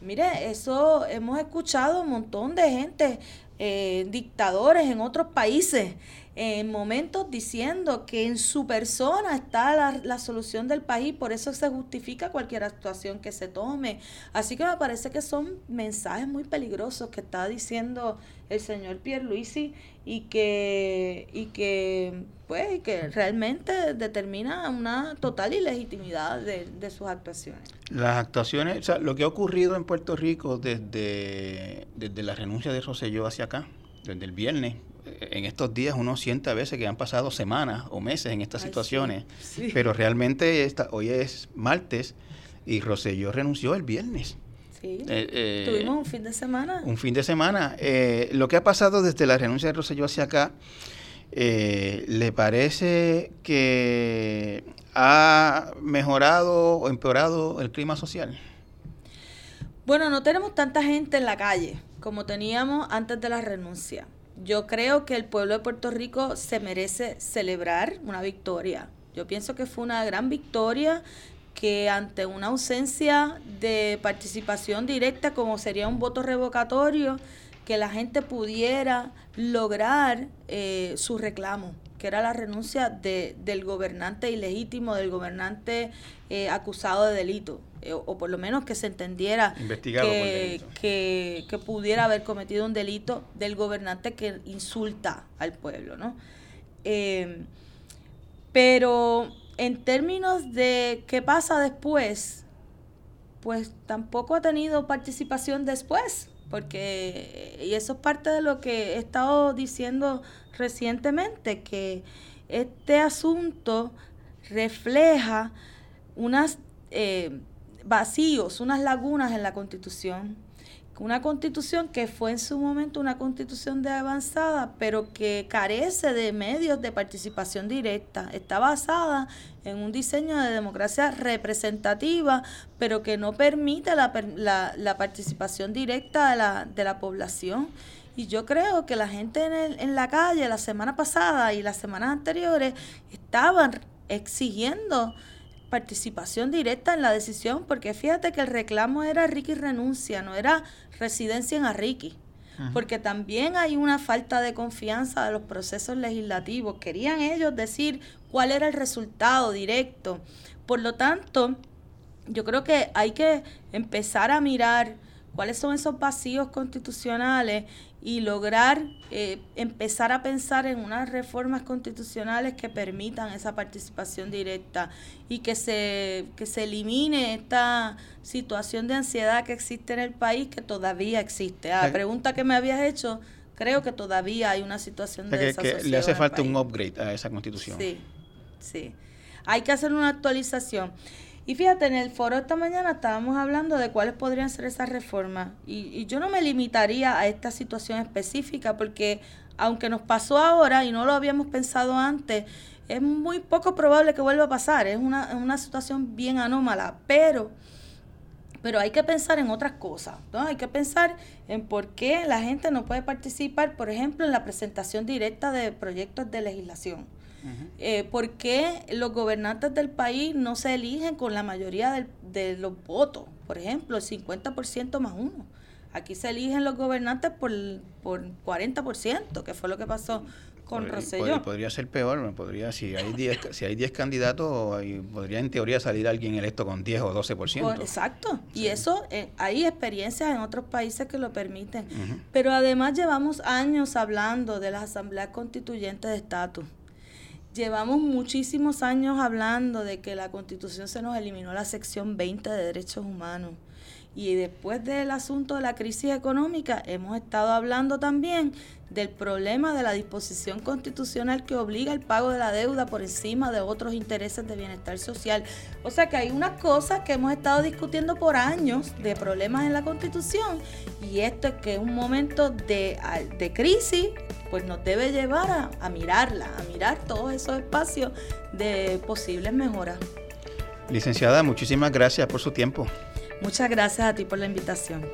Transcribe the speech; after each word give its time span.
Mire, 0.00 0.50
eso 0.50 1.04
hemos 1.06 1.38
escuchado 1.38 2.02
un 2.02 2.10
montón 2.10 2.54
de 2.54 2.70
gente 2.70 3.18
eh, 3.58 4.06
dictadores 4.10 4.90
en 4.90 5.00
otros 5.00 5.28
países 5.28 5.94
en 6.36 6.70
momentos 6.70 7.30
diciendo 7.30 8.06
que 8.06 8.26
en 8.26 8.38
su 8.38 8.66
persona 8.66 9.36
está 9.36 9.76
la, 9.76 10.00
la, 10.02 10.18
solución 10.18 10.66
del 10.66 10.82
país, 10.82 11.14
por 11.14 11.32
eso 11.32 11.52
se 11.52 11.68
justifica 11.68 12.30
cualquier 12.32 12.64
actuación 12.64 13.20
que 13.20 13.30
se 13.30 13.46
tome. 13.46 14.00
Así 14.32 14.56
que 14.56 14.64
me 14.64 14.76
parece 14.76 15.10
que 15.10 15.22
son 15.22 15.58
mensajes 15.68 16.26
muy 16.26 16.44
peligrosos 16.44 17.10
que 17.10 17.20
está 17.20 17.46
diciendo 17.46 18.18
el 18.50 18.60
señor 18.60 18.98
Pierluisi 18.98 19.74
y 20.04 20.22
que, 20.22 21.28
y 21.32 21.46
que, 21.46 22.24
pues, 22.46 22.80
que 22.82 23.08
realmente 23.08 23.94
determina 23.94 24.68
una 24.68 25.14
total 25.20 25.54
ilegitimidad 25.54 26.40
de, 26.40 26.66
de 26.66 26.90
sus 26.90 27.06
actuaciones. 27.06 27.62
Las 27.90 28.16
actuaciones, 28.16 28.78
o 28.78 28.82
sea, 28.82 28.98
lo 28.98 29.14
que 29.14 29.22
ha 29.22 29.28
ocurrido 29.28 29.76
en 29.76 29.84
Puerto 29.84 30.16
Rico 30.16 30.58
desde, 30.58 31.86
desde 31.96 32.22
la 32.22 32.34
renuncia 32.34 32.72
de 32.72 32.80
Rosselló 32.80 33.26
hacia 33.26 33.46
acá, 33.46 33.66
desde 34.04 34.24
el 34.24 34.32
viernes, 34.32 34.76
en 35.20 35.44
estos 35.44 35.74
días 35.74 35.94
uno 35.96 36.16
siente 36.16 36.50
a 36.50 36.54
veces 36.54 36.78
que 36.78 36.86
han 36.86 36.96
pasado 36.96 37.30
semanas 37.30 37.84
o 37.90 38.00
meses 38.00 38.32
en 38.32 38.40
estas 38.40 38.62
situaciones, 38.62 39.24
pero 39.72 39.92
realmente 39.92 40.64
esta, 40.64 40.88
hoy 40.90 41.08
es 41.08 41.48
martes 41.54 42.14
y 42.66 42.80
Roselló 42.80 43.32
renunció 43.32 43.74
el 43.74 43.82
viernes. 43.82 44.36
Sí. 44.80 44.98
Eh, 45.08 45.28
eh, 45.32 45.66
Tuvimos 45.66 45.98
un 45.98 46.04
fin 46.04 46.22
de 46.22 46.32
semana. 46.32 46.82
Un 46.84 46.98
fin 46.98 47.14
de 47.14 47.22
semana. 47.22 47.76
Eh, 47.78 48.30
lo 48.32 48.48
que 48.48 48.56
ha 48.56 48.64
pasado 48.64 49.02
desde 49.02 49.26
la 49.26 49.38
renuncia 49.38 49.68
de 49.68 49.72
Roselló 49.72 50.04
hacia 50.04 50.24
acá, 50.24 50.52
¿le 51.32 52.32
parece 52.32 53.32
que 53.42 54.64
ha 54.94 55.72
mejorado 55.80 56.76
o 56.76 56.88
empeorado 56.88 57.60
el 57.60 57.70
clima 57.70 57.96
social? 57.96 58.38
Bueno, 59.86 60.10
no 60.10 60.22
tenemos 60.22 60.54
tanta 60.54 60.82
gente 60.82 61.16
en 61.16 61.24
la 61.24 61.36
calle 61.36 61.78
como 62.04 62.26
teníamos 62.26 62.86
antes 62.90 63.18
de 63.18 63.30
la 63.30 63.40
renuncia. 63.40 64.06
Yo 64.42 64.66
creo 64.66 65.04
que 65.04 65.14
el 65.14 65.24
pueblo 65.24 65.54
de 65.54 65.60
Puerto 65.60 65.90
Rico 65.90 66.36
se 66.36 66.58
merece 66.58 67.14
celebrar 67.20 67.98
una 68.04 68.20
victoria. 68.20 68.88
Yo 69.14 69.26
pienso 69.26 69.54
que 69.54 69.66
fue 69.66 69.84
una 69.84 70.04
gran 70.04 70.28
victoria 70.28 71.02
que 71.54 71.88
ante 71.88 72.26
una 72.26 72.48
ausencia 72.48 73.40
de 73.60 73.98
participación 74.02 74.86
directa, 74.86 75.34
como 75.34 75.56
sería 75.56 75.86
un 75.86 76.00
voto 76.00 76.22
revocatorio, 76.22 77.18
que 77.64 77.78
la 77.78 77.88
gente 77.88 78.22
pudiera 78.22 79.12
lograr 79.36 80.26
eh, 80.48 80.94
su 80.96 81.16
reclamo, 81.16 81.72
que 81.98 82.08
era 82.08 82.20
la 82.20 82.32
renuncia 82.32 82.90
de, 82.90 83.36
del 83.44 83.64
gobernante 83.64 84.30
ilegítimo, 84.30 84.96
del 84.96 85.10
gobernante 85.10 85.92
eh, 86.28 86.50
acusado 86.50 87.04
de 87.04 87.14
delito, 87.14 87.60
eh, 87.84 87.92
o, 87.92 88.18
por 88.18 88.30
lo 88.30 88.38
menos 88.38 88.64
que 88.64 88.74
se 88.74 88.86
entendiera 88.86 89.54
que, 89.54 90.60
que, 90.80 91.44
que, 91.48 91.58
pudiera 91.58 92.06
haber 92.06 92.24
cometido 92.24 92.64
un 92.66 92.72
delito 92.72 93.24
del 93.34 93.54
gobernante 93.54 94.14
que 94.14 94.40
insulta 94.44 95.24
al 95.38 95.52
pueblo, 95.52 95.96
¿no? 95.96 96.16
pero 98.52 99.32
en 99.56 99.84
términos 99.84 100.52
de 100.52 101.04
qué 101.06 101.22
pasa 101.22 101.58
después, 101.58 102.44
pues 103.40 103.72
tampoco 103.86 104.34
ha 104.34 104.40
tenido 104.40 104.86
participación 104.86 105.64
después, 105.64 106.28
porque, 106.50 107.58
y 107.62 107.74
eso 107.74 107.94
es 107.94 107.98
parte 107.98 108.30
de 108.30 108.42
lo 108.42 108.60
que 108.60 108.94
he 108.94 108.98
estado 108.98 109.54
diciendo 109.54 110.22
recientemente, 110.56 111.62
que 111.62 112.02
este 112.48 112.98
asunto 112.98 113.92
refleja 114.48 115.52
unos 116.16 116.58
eh, 116.90 117.40
vacíos, 117.84 118.60
unas 118.60 118.80
lagunas 118.80 119.32
en 119.32 119.42
la 119.42 119.54
Constitución 119.54 120.36
una 121.00 121.22
constitución 121.22 121.88
que 121.88 122.06
fue 122.06 122.30
en 122.30 122.38
su 122.38 122.58
momento 122.58 123.00
una 123.00 123.18
constitución 123.18 123.82
de 123.82 123.90
avanzada, 123.90 124.74
pero 124.78 125.12
que 125.12 125.46
carece 125.48 126.12
de 126.12 126.32
medios 126.32 126.80
de 126.80 126.92
participación 126.92 127.66
directa. 127.66 128.30
Está 128.32 128.60
basada 128.60 129.26
en 129.64 129.78
un 129.78 129.90
diseño 129.90 130.40
de 130.40 130.50
democracia 130.50 131.10
representativa, 131.10 132.44
pero 132.78 133.02
que 133.02 133.16
no 133.16 133.32
permite 133.32 133.96
la, 133.96 134.12
la, 134.76 134.96
participación 134.96 135.72
directa 135.72 136.30
de 136.30 136.36
la, 136.36 136.64
de 136.72 136.84
la 136.84 137.00
población. 137.00 137.68
Y 138.14 138.28
yo 138.28 138.46
creo 138.46 138.86
que 138.86 138.94
la 138.94 139.08
gente 139.08 139.44
en, 139.44 139.52
el, 139.52 139.80
en 139.80 139.96
la 139.96 140.08
calle 140.08 140.48
la 140.48 140.58
semana 140.58 140.94
pasada 140.94 141.52
y 141.54 141.62
las 141.62 141.76
semanas 141.76 142.10
anteriores 142.10 142.74
estaban 143.10 143.80
exigiendo 144.08 145.14
participación 145.74 146.52
directa 146.52 146.94
en 146.94 147.02
la 147.02 147.10
decisión, 147.10 147.64
porque 147.66 147.94
fíjate 147.94 148.30
que 148.30 148.40
el 148.40 148.46
reclamo 148.46 149.02
era 149.02 149.26
Ricky 149.26 149.54
renuncia, 149.54 150.22
no 150.22 150.36
era 150.36 150.62
residencia 151.00 151.58
en 151.58 151.64
Arriqui. 151.64 152.16
Porque 152.72 153.00
también 153.00 153.56
hay 153.56 153.74
una 153.74 153.98
falta 153.98 154.40
de 154.40 154.54
confianza 154.54 155.26
de 155.26 155.32
los 155.32 155.42
procesos 155.42 155.96
legislativos. 155.96 156.76
Querían 156.78 157.20
ellos 157.20 157.56
decir 157.56 157.98
cuál 158.30 158.52
era 158.52 158.68
el 158.68 158.72
resultado 158.72 159.50
directo. 159.50 160.20
Por 160.64 160.78
lo 160.78 160.94
tanto, 160.94 161.56
yo 162.28 162.44
creo 162.44 162.62
que 162.62 162.92
hay 162.94 163.10
que 163.10 163.42
empezar 163.72 164.30
a 164.30 164.40
mirar 164.40 164.94
cuáles 165.34 165.58
son 165.58 165.74
esos 165.74 165.98
vacíos 165.98 166.48
constitucionales 166.48 167.64
y 168.02 168.20
lograr 168.20 168.82
eh, 169.10 169.40
empezar 169.56 170.12
a 170.12 170.22
pensar 170.22 170.66
en 170.66 170.78
unas 170.78 171.08
reformas 171.08 171.62
constitucionales 171.62 172.52
que 172.54 172.68
permitan 172.68 173.32
esa 173.32 173.54
participación 173.54 174.30
directa 174.30 174.90
y 175.28 175.38
que 175.38 175.54
se, 175.54 176.26
que 176.36 176.44
se 176.44 176.64
elimine 176.64 177.34
esta 177.34 177.96
situación 178.22 178.88
de 178.88 178.94
ansiedad 178.94 179.44
que 179.44 179.54
existe 179.54 179.94
en 179.94 180.00
el 180.00 180.12
país, 180.12 180.48
que 180.48 180.60
todavía 180.60 181.20
existe. 181.20 181.72
A 181.72 181.86
la 181.86 181.92
pregunta 181.92 182.34
que 182.34 182.44
me 182.44 182.54
habías 182.54 182.82
hecho, 182.82 183.20
creo 183.54 183.82
que 183.82 183.92
todavía 183.92 184.50
hay 184.50 184.62
una 184.62 184.78
situación 184.78 185.30
de 185.30 185.54
que, 185.54 185.82
le 185.84 185.96
hace 185.96 186.14
falta 186.14 186.42
un 186.42 186.54
upgrade 186.56 187.00
a 187.00 187.12
esa 187.14 187.30
constitución. 187.30 187.78
Sí, 187.78 187.98
sí. 188.58 188.92
Hay 189.46 189.62
que 189.62 189.72
hacer 189.72 189.92
una 189.92 190.08
actualización. 190.08 190.92
Y 191.46 191.54
fíjate, 191.56 191.86
en 191.86 191.94
el 191.94 192.10
foro 192.10 192.36
esta 192.36 192.56
mañana 192.56 192.92
estábamos 192.92 193.36
hablando 193.36 193.76
de 193.76 193.90
cuáles 193.90 194.14
podrían 194.14 194.48
ser 194.48 194.64
esas 194.64 194.88
reformas. 194.88 195.48
Y, 195.66 196.06
yo 196.06 196.18
no 196.18 196.28
me 196.30 196.40
limitaría 196.40 197.18
a 197.18 197.26
esta 197.26 197.50
situación 197.50 197.98
específica 197.98 198.76
porque 198.76 199.20
aunque 199.56 199.88
nos 199.88 200.00
pasó 200.00 200.38
ahora 200.38 200.84
y 200.84 200.92
no 200.92 201.04
lo 201.04 201.12
habíamos 201.12 201.46
pensado 201.48 201.94
antes, 201.94 202.44
es 202.88 203.02
muy 203.02 203.40
poco 203.40 203.74
probable 203.74 204.14
que 204.14 204.22
vuelva 204.22 204.44
a 204.44 204.48
pasar. 204.48 204.86
Es 204.86 204.96
una, 204.96 205.36
una 205.36 205.58
situación 205.58 206.16
bien 206.16 206.38
anómala. 206.38 206.96
Pero 207.06 207.50
pero 208.64 208.80
hay 208.80 208.92
que 208.92 209.04
pensar 209.04 209.38
en 209.38 209.50
otras 209.50 209.72
cosas, 209.72 210.16
¿no? 210.32 210.40
Hay 210.40 210.56
que 210.56 210.68
pensar 210.68 211.18
en 211.48 211.66
por 211.66 211.88
qué 211.88 212.24
la 212.26 212.40
gente 212.40 212.70
no 212.70 212.86
puede 212.86 213.02
participar, 213.02 213.76
por 213.76 213.90
ejemplo, 213.90 214.24
en 214.24 214.32
la 214.32 214.42
presentación 214.42 215.04
directa 215.04 215.52
de 215.52 215.70
proyectos 215.70 216.30
de 216.30 216.40
legislación. 216.40 217.06
Eh, 217.78 218.04
¿Por 218.04 218.30
qué 218.30 218.84
los 218.92 219.12
gobernantes 219.12 219.74
del 219.74 219.90
país 219.90 220.34
no 220.34 220.56
se 220.56 220.74
eligen 220.74 221.14
con 221.16 221.34
la 221.34 221.42
mayoría 221.42 222.06
de 222.22 222.56
los 222.56 222.72
votos? 222.84 223.24
Por 223.46 223.58
ejemplo, 223.58 223.96
el 223.96 224.02
50% 224.02 224.98
más 225.00 225.12
uno. 225.16 225.46
Aquí 225.92 226.14
se 226.14 226.30
eligen 226.30 226.64
los 226.64 226.76
gobernantes 226.76 227.30
por, 227.30 227.52
por 228.02 228.24
40%, 228.44 229.42
que 229.44 229.54
fue 229.54 229.68
lo 229.68 229.78
que 229.78 229.86
pasó 229.86 230.24
con 230.64 230.88
Rosselló. 230.88 231.42
Podría, 231.42 231.70
ser 231.70 231.88
peor, 231.88 232.34
podría 232.34 232.72
si 232.72 232.96
hay 232.96 233.12
10 233.12 233.38
si 233.52 233.64
hay 233.64 233.74
10 233.74 233.92
candidatos, 233.92 234.82
podría 235.12 235.38
en 235.38 235.50
teoría 235.50 235.78
salir 235.78 236.08
alguien 236.08 236.34
electo 236.34 236.64
con 236.64 236.82
10 236.82 237.02
o 237.02 237.14
12%. 237.14 237.80
exacto. 237.80 238.40
Y 238.54 238.66
eso 238.66 239.04
eh, 239.10 239.30
hay 239.36 239.66
experiencias 239.66 240.30
en 240.30 240.38
otros 240.38 240.64
países 240.64 241.06
que 241.06 241.18
lo 241.18 241.32
permiten. 241.32 241.86
Pero 242.32 242.52
además 242.52 242.94
llevamos 242.94 243.40
años 243.40 243.96
hablando 243.96 244.60
de 244.60 244.70
las 244.70 244.84
asambleas 244.84 245.28
constituyentes 245.28 246.10
de 246.10 246.16
estatus. 246.16 246.64
Llevamos 247.54 248.00
muchísimos 248.00 248.82
años 248.82 249.20
hablando 249.20 249.84
de 249.84 250.00
que 250.00 250.16
la 250.16 250.32
Constitución 250.32 250.88
se 250.88 251.02
nos 251.02 251.16
eliminó 251.16 251.54
la 251.54 251.64
sección 251.64 252.16
20 252.16 252.50
de 252.50 252.64
derechos 252.64 253.04
humanos. 253.06 253.52
Y 254.16 254.34
después 254.34 254.84
del 254.84 255.10
asunto 255.10 255.56
de 255.56 255.62
la 255.62 255.74
crisis 255.74 256.12
económica, 256.12 256.82
hemos 256.86 257.16
estado 257.16 257.52
hablando 257.52 257.98
también 257.98 258.52
del 258.90 259.08
problema 259.08 259.74
de 259.74 259.82
la 259.82 259.92
disposición 259.92 260.60
constitucional 260.60 261.44
que 261.44 261.56
obliga 261.56 261.92
el 261.92 262.00
pago 262.00 262.30
de 262.30 262.38
la 262.38 262.52
deuda 262.52 262.86
por 262.86 263.02
encima 263.02 263.50
de 263.50 263.60
otros 263.60 263.92
intereses 263.92 264.46
de 264.46 264.54
bienestar 264.54 264.98
social. 264.98 265.42
O 265.82 265.90
sea 265.90 266.08
que 266.08 266.16
hay 266.16 266.30
unas 266.30 266.60
cosas 266.60 267.00
que 267.00 267.14
hemos 267.14 267.32
estado 267.32 267.62
discutiendo 267.62 268.14
por 268.14 268.36
años 268.36 268.92
de 269.02 269.16
problemas 269.16 269.64
en 269.64 269.72
la 269.72 269.82
Constitución 269.82 270.58
y 271.02 271.20
esto 271.20 271.48
es 271.48 271.54
que 271.54 271.74
es 271.74 271.80
un 271.80 271.94
momento 271.94 272.50
de, 272.50 272.98
de 273.38 273.52
crisis 273.52 274.10
pues 274.50 274.64
nos 274.64 274.84
debe 274.84 275.10
llevar 275.10 275.70
a, 275.80 275.88
mirarla, 275.88 276.48
a 276.56 276.62
mirar 276.72 276.98
todos 277.08 277.32
esos 277.32 277.58
espacios 277.58 278.12
de 278.52 279.00
posibles 279.04 279.52
mejoras. 279.52 279.98
Licenciada, 280.88 281.42
muchísimas 281.42 281.90
gracias 281.90 282.28
por 282.28 282.40
su 282.40 282.52
tiempo. 282.52 282.86
Muchas 283.44 283.68
gracias 283.68 284.08
a 284.08 284.14
ti 284.14 284.24
por 284.24 284.38
la 284.38 284.46
invitación. 284.46 285.04